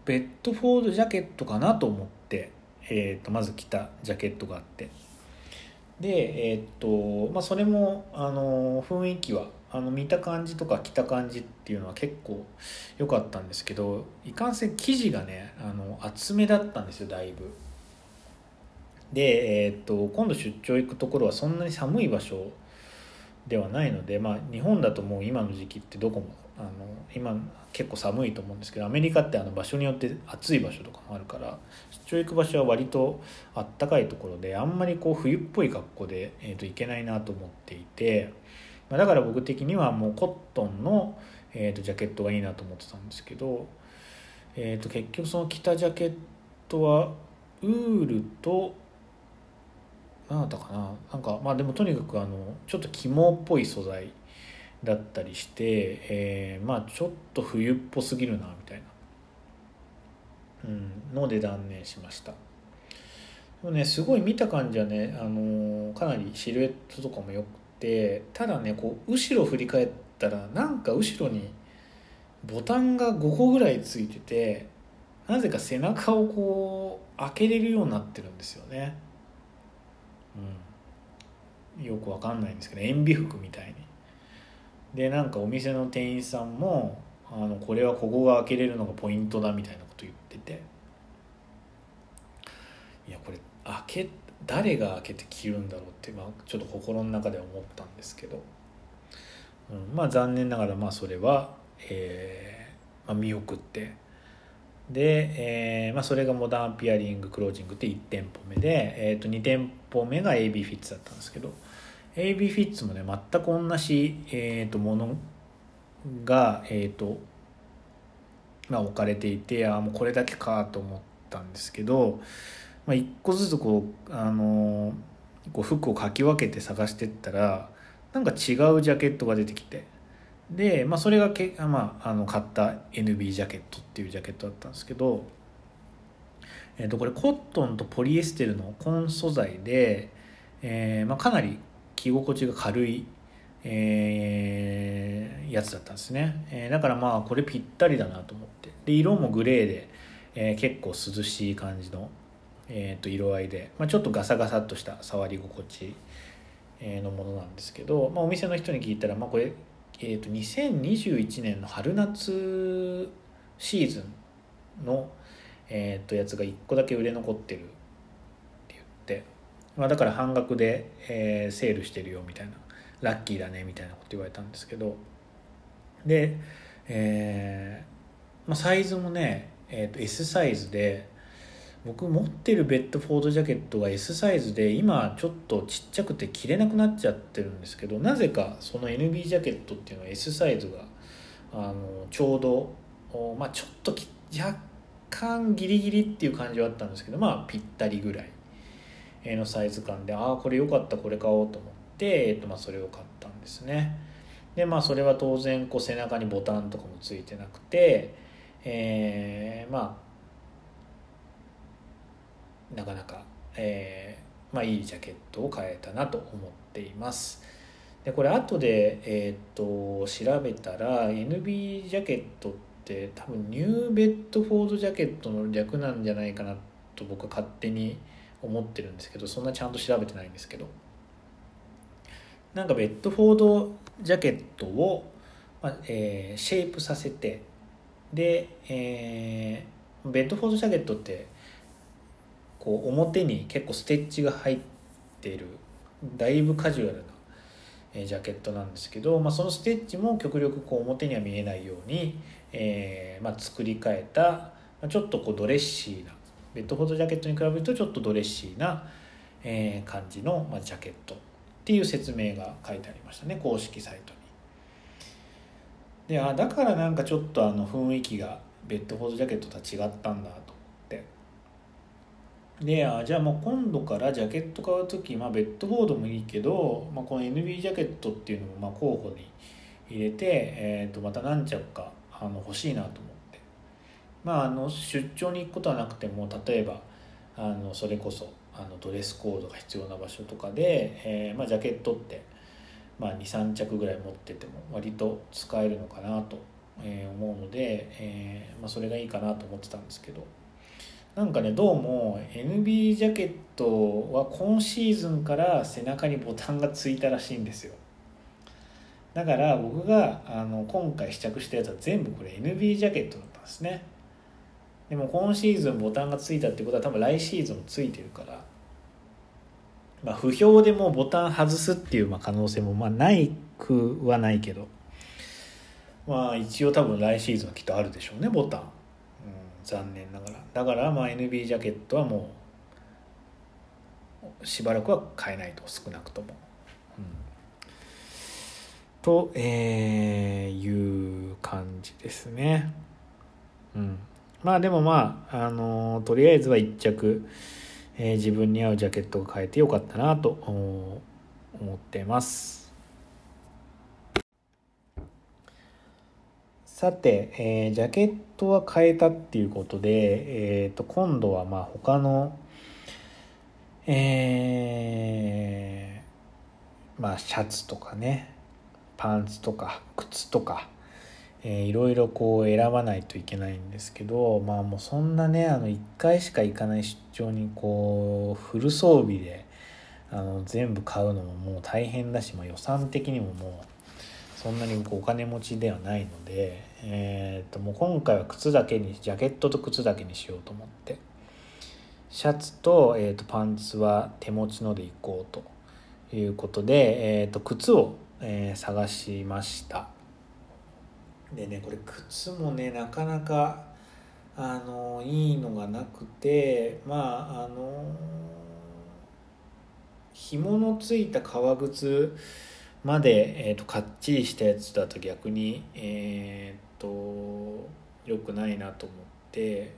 [0.06, 2.52] ベッドフォードジャケットかなと思って、
[2.90, 4.90] えー、とまず着たジャケットがあって
[6.00, 12.46] でえー、とまあそれもあの雰囲気はあの見た感じとか着た感じっていうのは結構
[12.98, 17.54] 良かったんですけどいかんせん生地がねあの厚めだったんですよだいぶ。
[19.14, 22.52] で、えー、と今度出張行くところはそんなに寒い場所
[23.48, 26.28] ではないので、まあ、日本だともう今の時期ってどこも
[26.62, 26.72] あの
[27.16, 27.36] 今
[27.74, 31.58] 結構寒いと思うんですけどアメリカってあの場所によって暑い場所とかもあるから
[32.08, 33.22] 出張行く場所は割と
[33.56, 38.34] あったかいところであんまりこう冬っぽい格好で、えー、といけないなと思っていて、
[38.90, 41.18] ま、だから僕的にはもうコットンの、
[41.54, 43.68] えー、とジャケットがいいなと思ってたんですけど、
[44.56, 46.14] えー、と結局その着たジャケッ
[46.68, 47.14] トは
[47.62, 48.74] ウールと
[50.30, 54.12] 何だったかななんかまあでもとにかくあのちょっと肝っぽい素材
[54.84, 58.82] だったりして、えー、まあちょっと冬っぽすぎるなみたい
[60.66, 62.32] な、うん、ので断念しました。
[62.32, 62.38] で
[63.64, 67.46] もねすごい見た感じはね、あのー、かなりシルエットとかもよく
[67.80, 71.52] てただねこう後ろ振り返ったらなんか後ろに
[72.44, 74.68] ボタンが5個ぐらいついてて
[75.28, 78.98] なぜか背中をこう開けれるようになってるんですよね。
[81.78, 83.81] うん、よくわかんないんですけど塩ビ服みたいに。
[84.94, 90.62] でなんかお店の店員さんもあのこれはここが開けれるのがポイントだみたいなこと言ってて。
[93.08, 94.10] いやこれ開け
[94.46, 98.42] 誰が開けて着るんだろうって、まあ、ちょっと心の中で思ったんですけど、
[99.70, 101.56] うん、まあ残念ながらまあそれは、
[101.90, 103.94] えーまあ、見送って。
[104.90, 111.54] で、えーまあ、それがモダンピアリングクロージングって1店舗目で、えー、と2店舗目が AB フィッツだったんですけど。
[112.16, 115.16] AB フィッツもね全く同じ、えー、ともの
[116.26, 117.20] が、えーと
[118.70, 121.00] まあ、置かれていてあもうこれだけかと思っ
[121.30, 122.20] たんですけど、
[122.86, 124.94] まあ、1個ずつこう、あの
[125.54, 127.70] こう服をかき分けて探してったら
[128.14, 129.86] なんか違うジャケットが出てきて。
[130.50, 135.24] で、まあ、それがけ、まあ、あの買った NB ジャケットっていうジャケットだったんですけど、
[136.78, 140.10] えー、とこれコットンとポリエステルの根素材で、
[140.62, 141.58] えーまあ、かなり
[142.02, 143.06] 着心地が軽い、
[143.64, 148.72] えー、やつだったんですね、えー、だからまあこれぴったりだなと思って。
[148.86, 149.90] で色もグレーで、
[150.34, 152.10] えー、結構涼しい感じの、
[152.68, 155.96] えー、と色合いで、まあ、ちょっとガサガサっとした触り心地
[156.82, 159.54] のものなんですけど、まあ、お店の人に聞いたら、まあ、これ
[160.04, 163.08] えーと、2021年の春夏
[163.60, 164.04] シーズ
[164.82, 165.08] ンの、
[165.70, 167.70] えー、とやつが1個だけ売れ残ってる、
[169.78, 172.54] まあ、だから半額で、えー、セールしてるよみたいな。
[173.02, 174.96] ラッキーだねみたいなこと言われたんですけど。
[176.06, 176.38] で、
[176.88, 181.10] えーまあ、サイズもね、えー、と S サイズで
[181.86, 190.84] 僕持ってるベッドフォードジャケットが S サイズで今ちょっとちっちゃくて着れなくなっちゃってるんですけどなぜかその NB ジャケットっていうのは S サイズが
[191.54, 192.76] あのちょうど
[193.38, 193.96] まあちょっと
[194.38, 194.60] 若
[195.10, 198.30] 干ギリギリっていう感じはあったんですけどまあぴったりぐらい。
[199.26, 203.98] のサイズ感でああこれよかったこれ買おうと思って、えっと、まあそれを買ったんですね
[204.56, 208.14] でまあそれは当然こう背中にボタンとかもついてなくて
[208.64, 209.98] えー、ま
[212.74, 213.22] あなかなか、
[213.56, 217.42] えー、まあ、いいジャケットを買えたなと思っています。
[218.06, 222.54] でこれ後で、えー、っと調べたら NB ジャケットっ
[222.84, 226.56] て多分ニューベッドフォードジャケットの略なんじゃないかな
[226.96, 227.98] と僕は勝手に思
[228.42, 230.68] 思ってるんですけどそんなちゃんと調べてないんですけど。
[232.54, 233.72] なんかベッドフォード
[234.02, 235.10] ジャケットを、
[235.62, 237.42] まあえー、シェイプさせて
[238.14, 241.28] で、えー、ベッドフォードジャケットって
[242.60, 244.60] こう表に結構ステッチが入っ
[245.22, 245.48] てる
[246.18, 247.04] だいぶカジュアル
[247.96, 252.20] なジャケットなんですけど、まあ、そのステッチも極力こう表には見えないように、
[252.52, 254.52] えーまあ、作り変えた
[254.90, 256.14] ちょっとこうドレッシーな
[256.54, 258.84] ベッドフォードジャケットに比べるとちょっとドレッシーな、
[259.44, 261.18] えー、感じの、まあ、ジャケットっ
[261.64, 264.20] ていう説明が書いてありましたね公式サイトに。
[266.08, 270.52] であだからなんかちょっとあの雰囲気がベッドフォードジャケットとは違ったんだと
[272.64, 279.28] であじゃあもう今度からジャケット買う時、まあ、ベッドフォードもいいけど、まあ、この NB ジャケットっていうのもまあ候補に
[279.90, 280.26] 入れて、
[280.56, 283.11] えー、とまた何着かあの欲しいなと思って
[284.24, 286.82] まああの出張に行くことはなくても例えば
[287.36, 292.22] あのそれこそあのドレスコードが必要な場所とかで、えーまあ、ジャケットって、
[293.00, 296.38] まあ、23着ぐらい持ってても割と使えるのかなと
[296.78, 300.26] 思うので、えーまあ、それがいいかなと思ってたんですけど。
[301.14, 307.74] なんかねどうも NB ジャケットは今シーズンから背中にボタンがついたらしいんですよ
[309.14, 313.84] だから僕があの今回試着したやつは全部これ NB ジャケットだったんですね
[314.92, 318.44] でも今シーズンボタンがついたってことは多分来シーズンもついてるから。
[320.04, 324.68] まあ不評でもボタン外すっていうまあ可能性もまあないくはないけど。
[326.06, 328.68] まあ一応多分来シーズンはきっとあるでしょうねボタン、うん、
[329.64, 330.44] 残念ながら。
[330.54, 332.30] だからまあ NB ジャケットはも
[334.42, 336.28] うしばらくは買えないと少なくとも、
[336.98, 337.06] うん、
[339.02, 342.74] と、えー、いう感じですね。
[343.74, 343.98] うん。
[344.44, 347.24] まあでもまあ、あのー、とりあえずは一着、
[347.98, 351.02] えー、自分に合うジャケットが買えてよかったなと思
[351.76, 352.74] ってます。
[356.66, 362.36] さて、えー、ジャケットは変えたっていうことで、えー、と今度はまあ他の、
[363.86, 368.34] えー、まあシャツとかね
[368.98, 370.68] パンツとか靴とか、
[371.44, 379.46] えー、いろいろこう選ばないといけないんですけどまあもうそんなねあの1回しか行かない出張にこうフル装備で
[380.12, 390.98] あの全部買うのももう大変だし、まあ、予算的にももうそんなにお金持ちではないので、えー、ともう今回は靴だけにジャケットと靴だけにしようと思って
[392.10, 395.44] シャツと,、えー、とパンツは手持ちのでいこうと
[396.16, 399.88] いうことで、えー、と靴を、えー、探しました。
[401.34, 403.64] でねこれ靴もねなかなか
[404.36, 407.96] あのいいのがなくてまああの
[410.14, 412.16] 紐のついた革靴
[412.84, 417.68] まで、えーと、かっちりしたやつだと逆にえっ、ー、と
[418.06, 418.98] 良くないなと思っ
[419.32, 419.74] て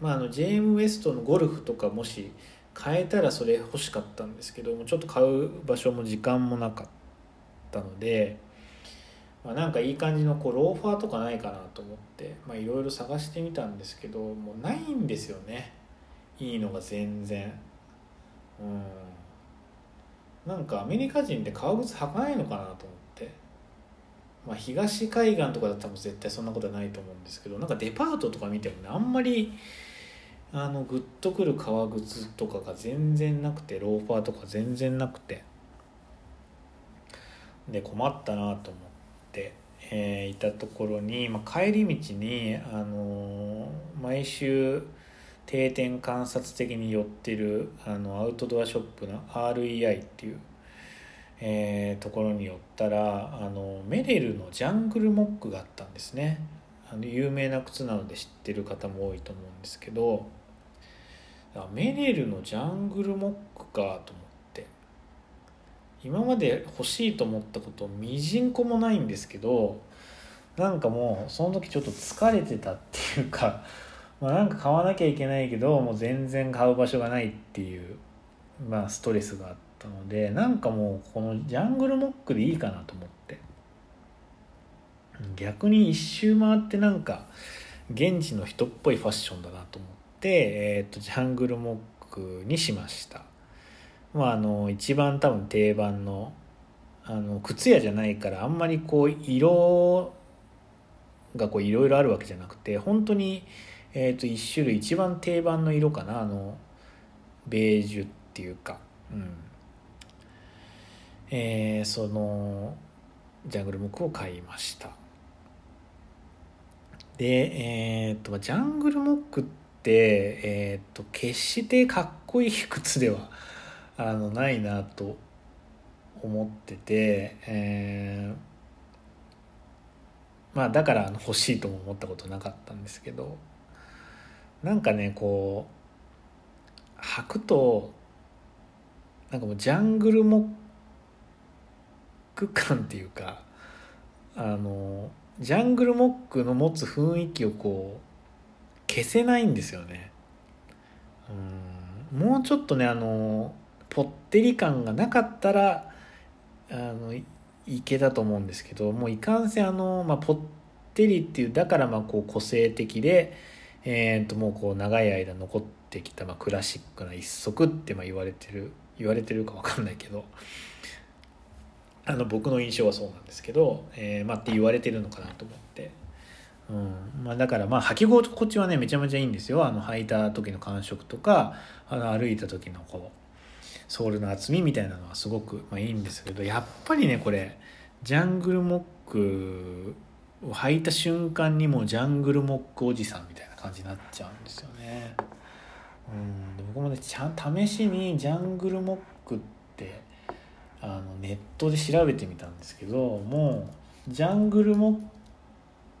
[0.00, 2.32] まああのジェーム・ウエストのゴルフとかもし
[2.80, 6.86] 変えたらそれ欲しかったんですけどもちょっと買う場所も時間もなかっ
[7.70, 8.38] たので、
[9.44, 15.72] まあ、なんかいい感じのこうローファーとかないかなと思っていろいろ探してみたんですけどもうないんですよね。
[16.38, 17.52] いいのが全然。
[18.60, 18.82] うん。
[20.46, 22.76] なんかアメリカ人って革靴履かないのかなと思っ
[23.16, 23.30] て。
[24.46, 29.52] まあ東海岸とかだったら絶対そんなことはないと思うんですけどなんかデパートとか見てもねあんまり
[30.52, 35.42] あのグッとくる革靴とかが全然なくてローファーとか全然なくて。
[37.68, 38.91] で困ったなと思って、
[39.90, 44.82] えー、いたところに、まあ、帰り道に、あのー、毎週
[45.46, 50.38] 定点観察的に寄ってるあのアウトドアショップの REI っていう、
[51.40, 56.40] えー、ところに寄ったらあのメレルのジャングルモックがあったんですね。
[56.90, 60.26] あの有名な靴なので知ってる方も多いと思うんですけど
[61.72, 64.21] メレルのジャングルモックかと思って。
[66.04, 69.80] 今まで欲しいと思ったことみじんこもないんですけど
[70.56, 73.64] なんかもうその時ちょっと疲れてたっていうか
[74.20, 77.96] まあ、なんか買わなきゃいけないけどもう全然買う場所がないっていう、
[78.68, 83.12] まあ、ストレスがあったのでなんかもうこのジャングルモックでいいかなと思って。
[85.36, 87.26] 逆に一周回ってなんか
[87.92, 89.90] 現地の人っぽいファッションだなと思っ
[90.20, 91.78] て、えー、とジャングルモッ
[92.10, 93.22] クにしました。
[94.14, 96.32] まああの一番多分定番の
[97.04, 100.14] あの靴屋じゃないからあんまりこう色
[101.34, 103.42] がこういろいろあるわけじゃなくて本当に
[103.94, 106.56] えー、と1種類一番定番の色かなあの
[107.46, 108.78] ベージュっていうか。
[109.12, 109.30] うん。
[111.30, 112.74] えー、その
[113.46, 114.90] ジャングルムクを買いました。
[117.18, 119.44] でえっ、ー、とジャングルモックっ
[119.82, 123.30] てえっ、と決してかっこいい靴では
[123.96, 125.16] あのないなと
[126.22, 133.36] 思っててえー、まあだから欲しいとも思ったことなかったんですけど
[134.62, 135.66] なんかねこ
[136.96, 137.92] う履くと
[139.30, 140.46] なんかもうジャングルモッ
[142.34, 143.42] ク感っていうか
[144.36, 150.12] あのジャングルモックの持つ雰囲気をこう消せないんですよね。
[152.12, 153.54] うんもうちょっとねあの
[153.92, 155.90] ぽってり感がなかったら
[156.70, 157.24] あのい
[157.84, 160.38] けたと思うんですけどもういかんせんあの、まあ、ぽっ
[160.94, 163.36] てりっていうだからまあこう個性的で
[163.84, 170.24] えー、ともうこう長い間残ってきた、まあ、クラシックな一足ってまあ言われてる言われてるか分かんないけど
[172.04, 175.90] あの僕の印象はそうなんですけど、えー、まあって言われてるのかなと思って、
[176.68, 177.24] うん。
[177.24, 179.64] まあ、だからまあ履き心地はねめちゃめちゃいいんですよ。
[179.64, 181.54] あの履いた時の感触とか
[181.88, 183.21] あの歩いた時のこう
[183.92, 187.58] ソールの厚みみたいなのはすごく、まあ、いいんですけどやっぱりねこれ
[188.02, 189.94] ジャングルモック
[190.42, 195.14] を履いた瞬間にもうジャングルモックおじさんみたいな感じになっちゃうんですよね。
[196.08, 199.38] うん僕もねちゃ試しにジャングルモックっ
[199.76, 200.00] て
[200.80, 203.68] あのネットで調べてみたんですけども
[204.08, 204.98] うジャングルモッ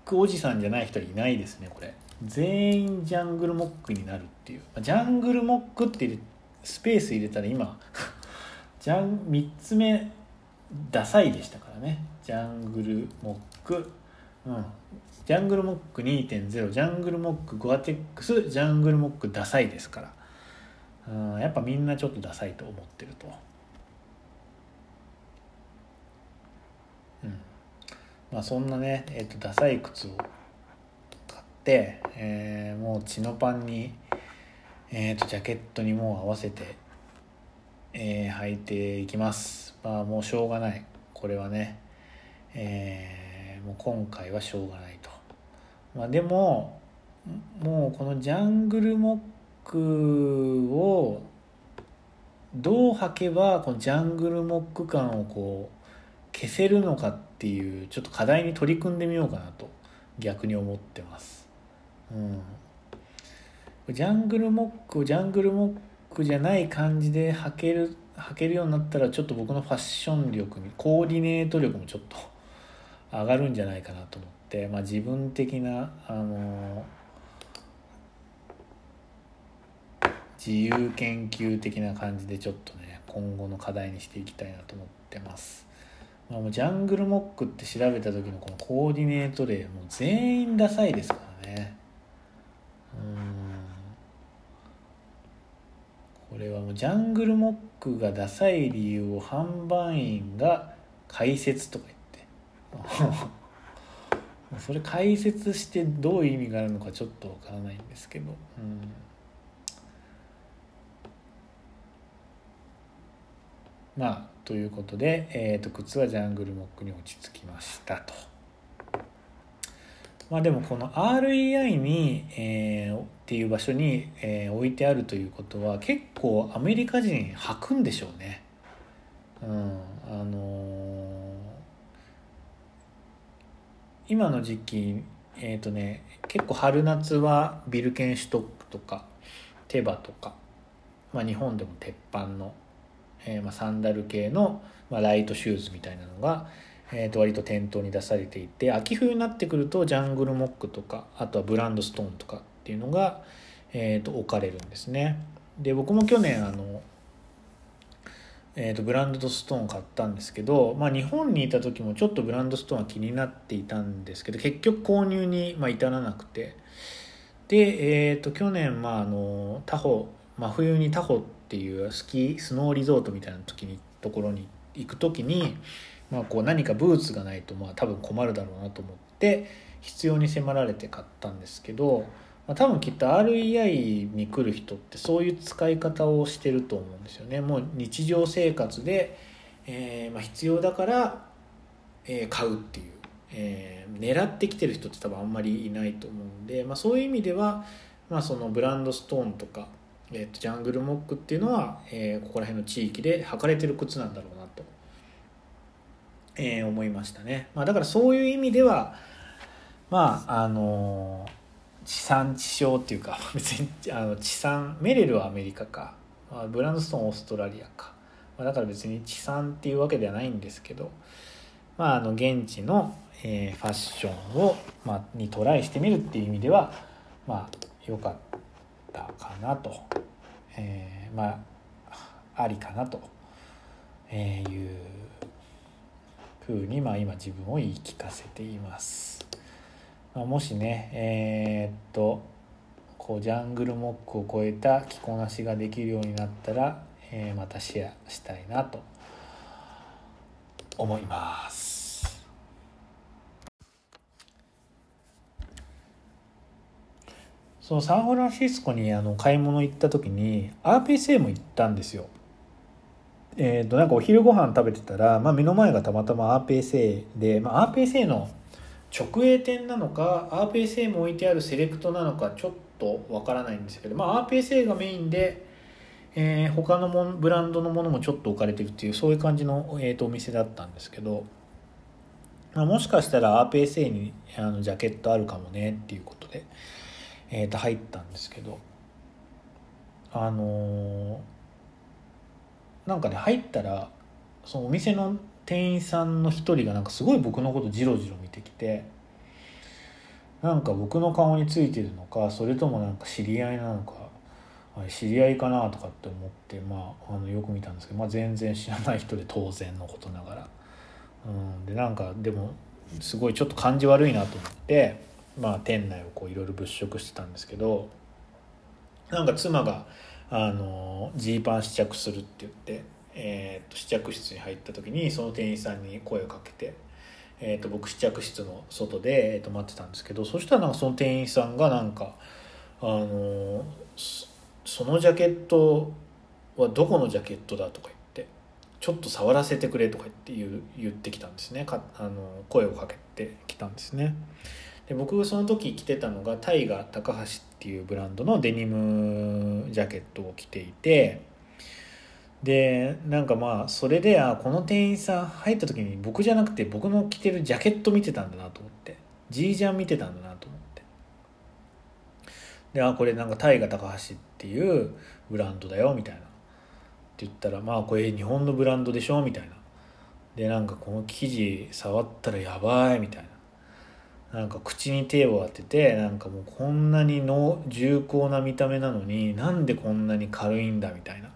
[0.06, 1.92] クおじさんじゃない人いないですねこれ
[2.24, 6.18] 全員ジャングルモックになるっていうジャングルモックって
[6.62, 7.78] スペース入れたら今
[8.80, 10.10] ジャン3つ目
[10.90, 12.04] ダサいでしたからね。
[12.24, 13.90] ジャングルモック。
[14.46, 14.64] うん。
[15.24, 18.48] ジャングルモック2.0ジャングルモックゴアテックス。
[18.48, 20.12] ジャングルモックダサいですから、
[21.08, 23.30] うん、やっぱみんなちょっとダサいと思ってると。
[27.22, 27.38] うん。
[28.32, 33.94] まあ、そんなね、えーと、ダサい靴を買って、えー、もう血のパンに、
[34.94, 36.76] えーと、ジャケットにもう合わせて、
[37.94, 39.74] えー、履いていきます。
[39.82, 40.84] まあもうしょうがない。
[41.14, 41.80] これはね、
[42.52, 45.08] えー、もう今回はしょうがないと、
[45.96, 46.78] まあ、でも
[47.62, 49.20] もうこのジャングルモッ
[49.64, 51.22] クを
[52.54, 59.70] どう履けばこのジャングルモック感をこう消せるのかっていうちょっと課題に取り組んでみようかなと
[60.18, 61.48] 逆に思ってます。
[62.14, 62.42] うん、
[63.92, 65.76] ジャングルモックをジャングルモッ
[66.14, 72.16] クじゃない感じで履ける履けるようになったらちょっと僕のファッション力にコーディネート力もちょっと
[73.12, 76.84] 上がるんじゃないかなと思って、まあ、自分的なあの
[80.38, 85.66] 自由研究的な感じでちょっとね今後の課題にしていきたいなと思ってます。
[86.30, 91.76] まあ、もうジャングルモックって調べた時のこのコーディネート例もう全員ダサいですからね
[92.94, 93.41] うん
[96.32, 100.72] これはもうジャングルモックがダサい理由を販売員が
[101.06, 103.42] 解説とか言って。
[104.58, 108.34] それ解説してどういう意味があるのかちょっとわからないんですけど。
[108.58, 108.80] うん。
[113.98, 118.31] まあということで、えーと、靴はジャングルモックに落ち着きましたと。
[120.32, 128.42] まあでもこの REI に、えー、っていう場所に、えー、置いてあるということは結構アメリカ人履くんでしょうね。
[129.42, 129.80] うん、
[130.10, 131.34] あのー、
[134.08, 135.02] 今の時期
[135.36, 139.04] えっ、ー、とね結構春夏はビルケンシュトックとか
[139.68, 140.34] テバとか、
[141.12, 142.54] まあ、日本でも鉄板の
[143.24, 146.48] えー、まあ、サンダル系の、まあ、ライトシューズみたいなのが、
[146.92, 153.22] えー、と割と店頭に出されていて秋冬になってくるとジャングルモックとかあとはブランドストーンとかっていうのが、
[153.72, 155.18] えー、と置かれるんですね。
[155.58, 156.82] で僕も去年あの、
[158.56, 166.56] えー、とブランドストーン買ったんですけど、まあ、日本にいた時もちょっとブランドストーンは気になっていたんですけど結局購入に、ま、至らなくて。
[167.48, 175.56] で、えー、と去年、まあ、あの他方真冬にタホっていうスキースノーリゾートみたいな時にところに行く時に、
[176.12, 179.50] まあ、こう何かブーツがないとまあ多分困るだろうなと思って
[179.80, 182.04] 必要に迫られて買ったんですけど、
[182.46, 187.40] まあ、多分きっと REI に来る人ってそういう使い方をしてると思うんですよね。
[187.40, 189.18] もう日常生活で、
[189.66, 191.24] えーまあ、必要だから、
[192.04, 192.92] えー、買うっていう、
[193.32, 197.64] えー、狙ってきてる人って多分あんまりいないと思うんで、まあ、そういう意味では、
[198.10, 199.66] まあ、そのブランドストーンとか
[200.14, 204.62] えーと、ジャングルモックっていうのは、えー、ここら辺の地域で履かれてる靴なんだろうなと、
[206.36, 208.94] えー、思いましたね、まあ、だからそういう意味では
[209.90, 211.26] まああの
[211.84, 215.94] 地産地消っていうか 別にあの地産メレルはアメリカか、
[216.30, 217.92] まあ、ブランドストーンオーストラリアか、
[218.38, 220.90] まあ、だから別に地産っていうわけではないんですけど
[221.76, 226.72] まああの現地の、えー、ファッションを、まあ、にトライしてみるっていう意味では
[227.26, 228.14] まあ良かっ
[228.92, 229.74] たかなと。
[230.56, 233.12] えー、まあありかなと。
[234.14, 234.76] いう
[236.46, 239.24] ふうに、まあ、今自分を言い聞かせています。
[240.14, 242.22] まあ、もしねえー、っと
[242.98, 248.80] こうジャングルモックを超えた着こなしができるようになったら、えー、またシェアしたいなと
[250.78, 251.72] 思います。
[257.60, 262.06] そのサンフランシスコにあの買い物行った時に RPSA も行ったんですよ。
[263.36, 268.30] えー、となんかお昼ご飯食べてたら、まあ、目の前がたまたま RPSA で、まあ、RPSA の
[268.96, 275.46] 直営店なのか RPSA も置いてあるセレクトなのかちょっとわからないんですけど、まあ、RPSA がメインで、
[276.14, 281.24] えー、他のもブランドのものもちょっと置かれてるっていうそういう感じの、えー、とお店だったんですけど、
[282.54, 286.44] まあ、もしかしたら RPSA にあのジャケットあるかもねっていうことで、
[287.30, 288.58] えー、と入ったんですけど
[290.12, 291.18] あのー、
[292.86, 293.90] なんかね入ったら
[294.44, 295.16] そのお店の
[295.46, 298.84] 店員さんの一人がなんかすごい僕のことジロジロ見てきて
[300.40, 303.94] なんか僕の顔についてるのかそれともなんか知り合いなのか
[304.88, 310.48] 知り合いかなとかって思ってまああのよく見たんですけど、まあ、全然知らない人で当然のことながら、
[311.26, 312.52] うん、でなんかでも
[313.00, 314.96] すごいちょっと感じ悪いなと思って、
[315.38, 317.88] まあ、店内をいろいろ物色してたんですけど
[319.10, 319.84] なんか妻が
[320.34, 322.82] あのジーパン試着するって言って
[323.14, 326.74] えーと、試着室に入った時にその店員さんに声をかけて、
[327.40, 332.14] えーと、僕試着室の外で、えーと、待ってたんですけどそしたらなんかその店員さんがなんか
[332.80, 333.64] あの
[334.64, 335.92] そのジャケット
[336.56, 338.26] はどこのジャケットだとか言って
[338.80, 341.64] ちょっと触らせてくれとか言って言ってきたんですね。
[341.64, 344.14] かあの声をかけてきたんですね。
[344.88, 347.24] で僕その時着てたのがタイガ高橋っ
[347.60, 351.22] ていうブランドのデニムジャケットを着ていて
[352.42, 358.96] でなんかまあそれであこの店員さん入った時に僕じゃなくて僕の着てるジャケット見てたんだなと思って
[359.30, 360.82] ジージャン見てたんだなと思って。
[362.74, 364.94] であこれなんかタイガ高橋っていう
[365.30, 366.20] ブランドだよみたいな。
[366.20, 366.24] っ
[367.16, 369.56] て言ったらまあこれ日本のブランドでしょみたいな。
[370.34, 373.28] でなんかこの生地触ったらやばいみたいな。
[374.32, 381.30] なんか口に手を当ててなんかもうこんなにの重厚な見た目なのになんでこんなに軽いんだみたいなっ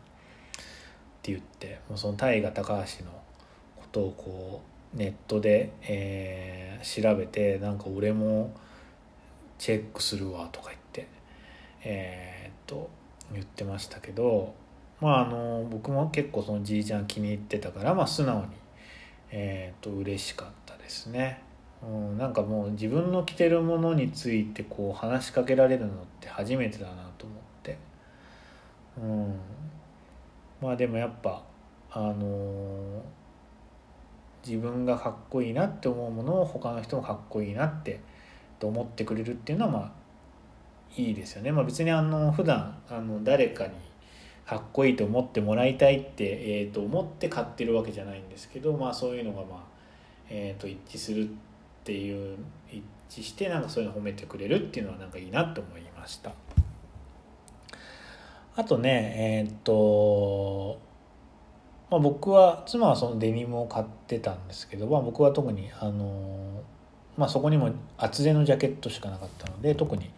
[1.22, 3.10] て言ってもうその大河高橋の
[3.76, 4.62] ことをこ
[4.94, 8.54] うネットで、えー、調べてなんか俺も
[9.58, 11.08] チェックするわとか言って
[11.84, 12.88] えー、っと
[13.30, 14.54] 言ってましたけど
[15.02, 18.46] まああの僕も結構そのじいちゃん気に入ってたからまあ素直に
[19.30, 21.45] えー、っと嬉しかったですね。
[21.82, 27.78] うん、なんかもう自分の着てるものについてこう話しかけられるのって初めてだなと思って、
[28.98, 29.34] うん、
[30.60, 31.42] まあでもやっぱ
[31.90, 33.00] あのー、
[34.46, 38.00] 自分がかっこいいなって思うものを他の人もかっこいいなって
[38.58, 40.06] と思ってくれるっていうのはまあ
[40.96, 41.52] いいですよね。
[41.52, 43.72] まあ、別にあの普段あの誰かに
[44.46, 46.24] かっこいいと思ってもらいたいって、
[46.60, 49.64] えー、と思って買ってるわけじゃないんですけど、まあ、そういうのが、まあ
[50.30, 51.45] えー、と一致するって
[51.86, 52.36] ていう
[52.68, 52.82] 一
[53.20, 56.32] 致してなんかそういうの褒めてくれるっていうのはなんかいいなと思いました。
[58.56, 60.80] あとねえー、っと、
[61.90, 66.62] まあ、僕は妻はそのデニムを買ってたんですけど、まあ、僕は特にあの、
[67.16, 70.10] まあ、そこにも厚手のジャケットしかなかったので特に、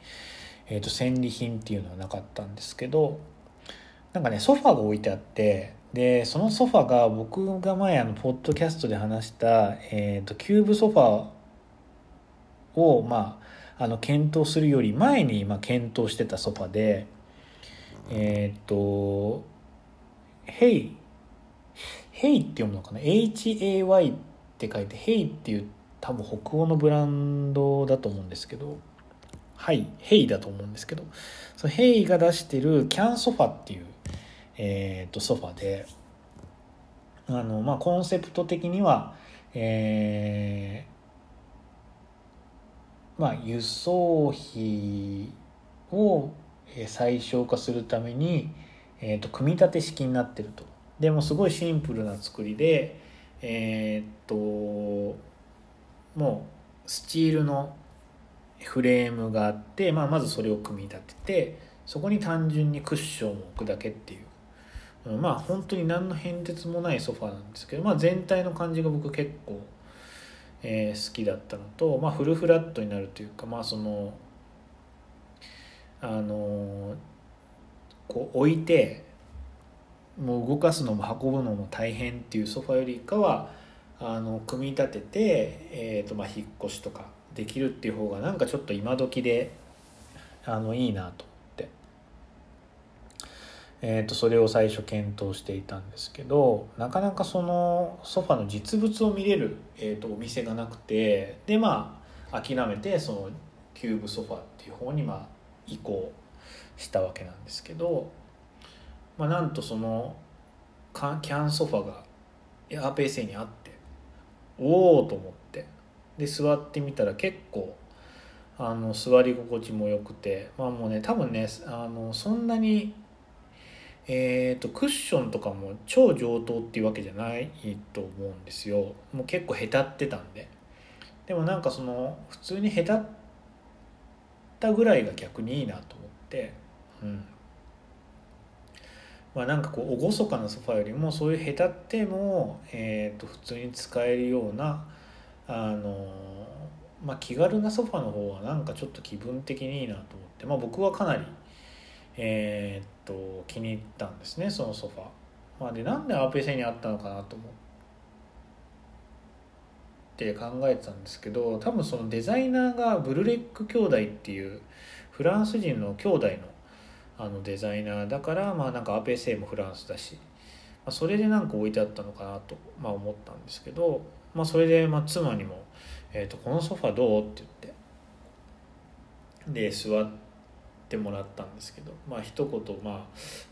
[0.69, 3.19] えー、と戦利品っていうのはなかったんですけど
[4.13, 11.38] なんかねソファーが置いてあってでそのソファが僕が前あのポッドキャストで話した、えー、とキューブソファ
[12.79, 13.41] をま
[13.79, 17.07] ああの検討するより前にまあ検討してたソファで
[18.11, 19.45] えっ、と、
[20.45, 20.97] ヘイ、
[22.11, 24.15] ヘイって読むのかな ?HAY っ
[24.59, 25.69] て書いて、ヘイっていう
[26.01, 28.79] 多分北欧のブランドだと思うんですけど、
[29.57, 31.05] はい、ヘイだと思うんですけど、
[31.57, 33.87] そのヘイが出してるキャンソファっていう、
[34.57, 35.87] えっ、と、ソファで、
[37.29, 39.15] あの、まあ、コンセプト的には、
[39.53, 40.98] えー、
[43.19, 45.33] まあ、輸送費
[45.93, 46.31] を
[46.87, 48.51] 最小化するために、
[49.01, 50.65] えーと、組み立て式になってると。
[51.01, 53.01] でもすごいシンプルな作りで
[53.41, 55.17] えっ、とも
[56.17, 57.77] うスチールの
[58.61, 64.21] フレームがあって、まあ、まずそれを組み立ててそこに単純にクッションを置くだけっていう。
[65.17, 69.59] まあ本当に何の変哲もないソファなんですけど、まあ、全体の感じが僕結構、
[70.63, 74.13] えー、好きだったのと、まあ、フルフラットになるというかまあその
[76.01, 76.95] あの
[78.07, 79.05] こう置いて
[80.21, 83.51] もう動かすのも運ぶのも大変っていうソファよりかは
[84.01, 89.53] あの組み立てて、えーとまあ、引っ越しとかできるっていう方がなんかちょっと今時で
[90.45, 91.25] あのいいなと、
[93.81, 102.01] えー、とそれを最初検討していたんですけどなかなかそのソファの実物を見れる、えー、とお店がなくてでま
[102.33, 103.31] あ諦めてその
[103.75, 105.27] キューブソファっていう方にまあ
[105.67, 106.13] 移行
[106.77, 108.11] したわけなんですけど、
[109.17, 110.17] まあ、なんとその
[110.95, 112.05] キャンソファが
[112.71, 113.73] RPSA にあって
[114.59, 115.67] おおと思って
[116.17, 117.77] で座ってみたら結構
[118.59, 122.93] あの座り心地も良くてまあもうね多分ねあのそんなに
[124.11, 127.51] えーと、クッションとかも超上等っていうわけじゃない
[127.93, 128.95] と思うんですよ。
[129.13, 130.49] もう結構へたってたんで。
[131.27, 133.07] でもなんかその普通にへたっ
[134.59, 136.55] たぐらいが逆にいいなと思って。
[137.03, 137.23] うん。
[139.35, 144.85] まあなんかこう厳かなソファよりもそういうへたっても、えー、と普通に使えるような
[145.47, 146.09] あの
[147.05, 151.23] まあ気軽なソファの方がなんかちょっと気分的にいいなと思って、まあ、僕はかなり
[152.19, 155.05] えー、と気に入ったんですねそのソファ
[155.61, 157.49] まあ、でなんでアーペイ製にあったのかなと思っ
[160.17, 164.61] て考えてたんですけど多分そのデザイナーがブルレック兄弟っていう
[165.11, 166.35] フランス人の兄弟の
[167.21, 170.21] あのデザイナーだからまあなんかアーペイ製もフランスだし、ま
[170.87, 174.03] あ、それでなんか置いてあったのかなと、まあ、思ったんですけど、
[174.35, 175.65] まあ、それでまあ妻にも、
[176.13, 177.43] えーと「このソファどう?」って
[179.51, 180.28] 言ってで座って。
[180.89, 183.05] ってもらったんですけどまあ一言まあ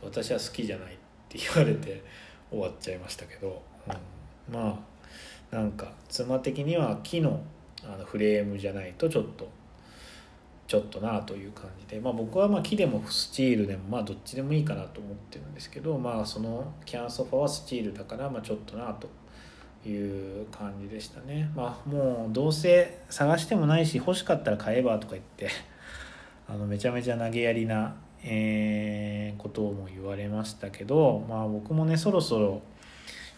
[0.02, 0.96] 私は好きじゃないっ
[1.28, 2.02] て言われて
[2.50, 4.82] 終わっちゃいましたけど、うん、ま
[5.52, 7.42] あなんか妻的には木の
[7.84, 9.48] あのフレームじゃないとちょっと
[10.66, 19.08] ちょっとなという感じで、まあ、僕はま木でもスチールでもまあどっちでもいいかなと思ってるんですけどまあそのキャンソファはスチールだからまちょっとなと
[19.88, 21.48] いう感じでしたね。
[21.54, 25.48] まあもうどうせ探してもないし欲しかったら買えばとか言って
[26.48, 32.62] あのめちゃめちゃ投げやりな、えー、ことも言われましたけど、まあ、僕もねそろそろ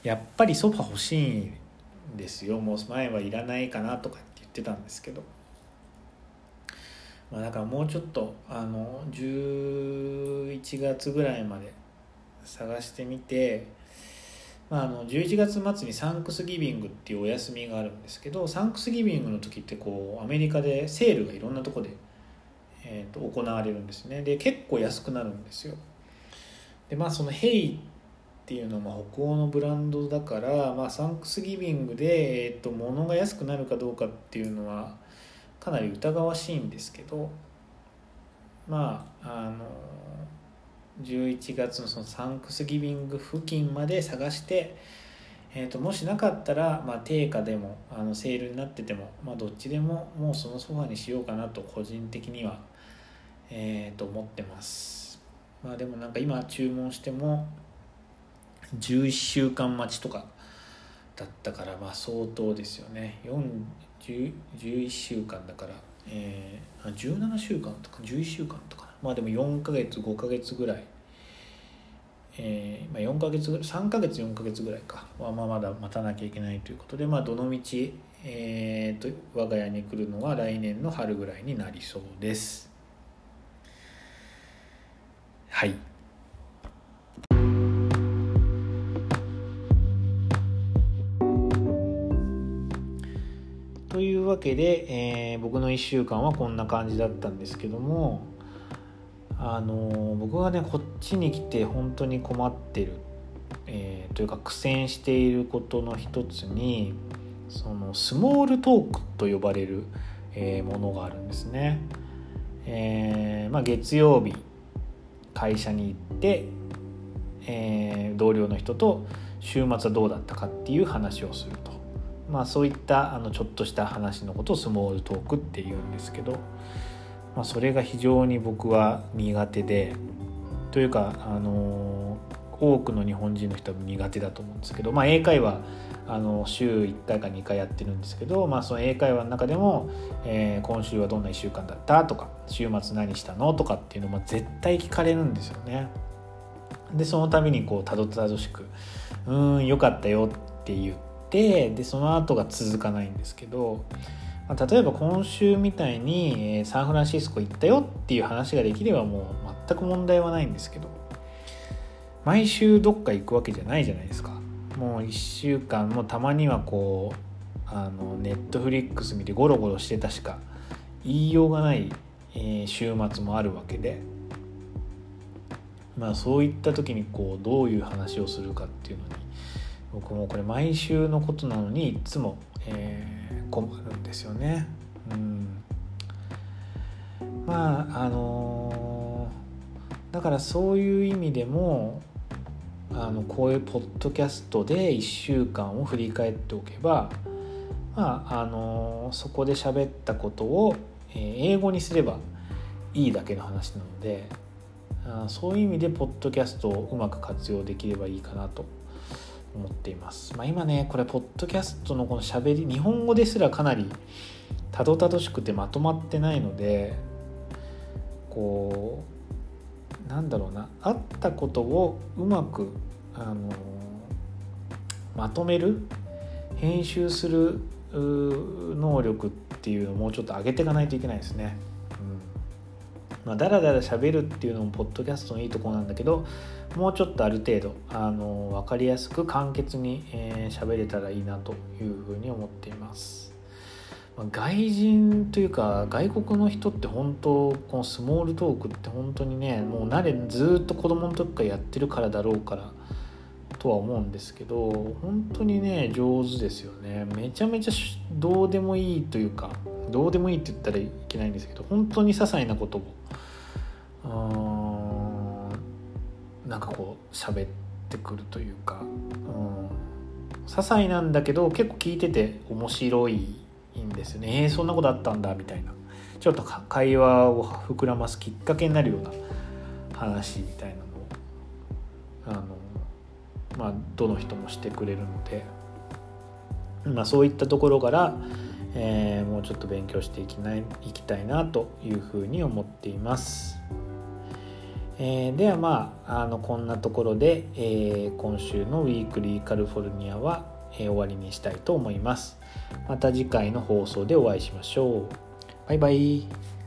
[0.02, 1.52] やっぱりソファ欲しいん
[2.16, 5.22] ですよもう前はいらないかなとかって言ってたんですけど。
[7.30, 11.72] まあ、だからもうちょっとあの11月ぐらいまで
[12.44, 13.66] 探してみて、
[14.70, 21.90] まあ、あの11月末にサンクスギビングっていうお休みがあるんですけどサンクスギビングの時ってこうアメリカでセールがいろんなとこで
[22.84, 24.22] えーと、行われるんですね。
[24.22, 25.74] で結構安くなるんですよ。
[26.88, 27.78] でまあそのヘイっ
[28.46, 34.96] ていうのは北欧のブランドだから、まあ、サンクスギビングで、えーと、物が安くなるかどうかっていうのは
[35.60, 37.30] かなり疑わしいんですけど
[38.66, 39.66] まああの
[41.02, 44.76] 11月のそのサンクスギビング付近まで探して
[45.54, 52.60] えーと、もしなかったら、まあ、定価でもあのセールになってても、まあ、どっちでももうそのソファにしようかなと個人的には、
[53.50, 55.20] えー、と思ってます。
[55.62, 57.46] まあでもなんか今注文しても
[58.78, 60.24] 11週間待ちとか
[61.16, 63.18] だったからまあ相当ですよね。
[64.00, 65.72] 11週間だから、
[66.06, 70.84] えー、17週間とか11週間とかまあでも4ヶ月5ヶ月ぐらい。
[72.40, 75.04] えーまあ、4ヶ月3ヶ月4ヶ月ぐらいか。
[75.18, 77.94] は、まあ、まだ待たなきゃいけないということで、まあ、どのみち、
[78.24, 82.67] えーと、我が家に来るのは来年の春ぐらいになりそうです。
[85.58, 85.74] はい
[93.88, 98.24] というわけで、えー、僕の1週間はこんな感じだったんですけども
[99.36, 102.92] あの僕がねこっちに来て本当に困ってる、
[103.66, 106.94] えー、というか苦戦していることの一つに
[107.48, 109.82] そのスモールトークと呼ばれる、
[110.36, 111.80] えー、ものがあるんですね。
[112.64, 114.36] えーまあ、月曜日
[115.38, 116.44] 会社に行って、
[117.46, 119.06] えー、同僚の人と
[119.40, 121.72] 週末はどうだったかっていう話をすると、
[122.30, 126.38] まあ、そういったあのちょっとした話のことをスモールトークっていうんですけど。
[127.38, 129.94] まあ、それが非常に僕は苦手で
[130.72, 132.16] というか、あの
[132.60, 135.60] 多くの日本人の人は苦手だと思うんですけど、まあ、英会話
[136.08, 139.88] あの週1回か2回やってるんですけど、まあ、その英会話の中でも、
[140.24, 143.54] えー、今週はどんな1週間だったとか週末何したの？
[143.54, 145.88] とかっていうのも絶対聞かれるんですよね。
[146.94, 148.66] でその度にこうたどたどしく
[149.26, 150.96] 「うーんよかったよ」って言っ
[151.30, 153.84] てでその後が続かないんですけど
[154.48, 159.24] まあ、例えば今週みたいにサンフランシスコ行ったよっていう話ができればもう
[159.68, 160.88] 全く問題はないんですけど
[162.24, 164.30] 毎週どっか行くわけじゃないじゃないですか
[164.78, 167.18] もう1週間もたまにはこう
[167.66, 170.38] あのネットフリックス見てゴロゴロしてたしか
[171.04, 171.92] 言いようがない、
[172.66, 174.00] 週末もあるわけで
[175.96, 179.14] まあそういった時にこうどういう話をするかっていうのに
[179.92, 183.06] 僕もこれ毎週のことなのにいつも、え
[183.50, 184.68] 困るんですよね。
[185.10, 185.62] うん、
[187.46, 189.28] まああの、
[190.12, 192.02] だからそういう意味でも
[192.92, 197.10] あのこういうポッドキャストで1週間を振り返っておけば
[197.96, 200.76] まああのそこで喋ったことを、
[201.14, 202.18] 英語にすれば
[202.94, 204.28] いいだけの話なので
[205.28, 208.64] そういう意味でポッドキャストをうまく活用できればいいかなと
[209.54, 210.36] 思っています。
[210.36, 213.90] まあ、今ねこれポッドキャストのこの喋り日本語ですらかなり
[214.70, 216.94] たどたどしくてまとまってないので
[218.30, 219.04] こ
[220.06, 222.68] うなんだろうなあったことをうまく
[223.14, 223.52] あの
[225.16, 225.80] まとめる
[226.56, 227.60] 編集する
[227.92, 231.56] 能力っていうのをもうちょっと上げていかないといけないですね。
[233.24, 236.24] まあ、だらだら喋るっていうのもポッドキャストのいいとこなんだけど
[236.76, 243.34] もうちょっとある程度あの分かりやすく簡潔に喋、えー、れたらいいなというふうに思っています。
[244.16, 252.72] ま外人というか外国の人って本当このスモールトークって本当にねもう慣れずっと子供の時からやってるからだろうから
[253.58, 254.70] とは思うんですけど
[255.02, 257.06] 本当にね上手ですよね。
[257.14, 257.72] めちゃめちゃ
[258.12, 259.50] どうでもいいというか
[259.90, 262.80] どうでもいいって言ったらいけないんですけど本当に些細なこと
[264.08, 265.50] を
[266.46, 267.48] なんかこう喋っ
[267.88, 269.68] てくるというかうん
[270.46, 273.14] 些細なんだけど結構聞いてて面白い
[273.76, 274.44] んですよね。
[274.44, 275.72] えー、そんなことあったんだみたいな。
[276.20, 279.10] ちょっと会話を膨らますきっかけになるような
[279.96, 282.57] 話みたいなのをあの
[283.56, 285.44] まあどの人もしてくれるので、
[286.84, 288.16] まあ、そういったところから、
[288.74, 293.58] えー、もうちょっと勉強していきないいきたいなというふうに思っています。
[295.00, 302.38] えー、ではまああのこんなところで、えー、今週の「ウィークリーカリフォルニアは」え終わりにしたいと思います。
[302.88, 305.02] また次回の放送でお会いしましょう。
[305.66, 306.57] バイバイ。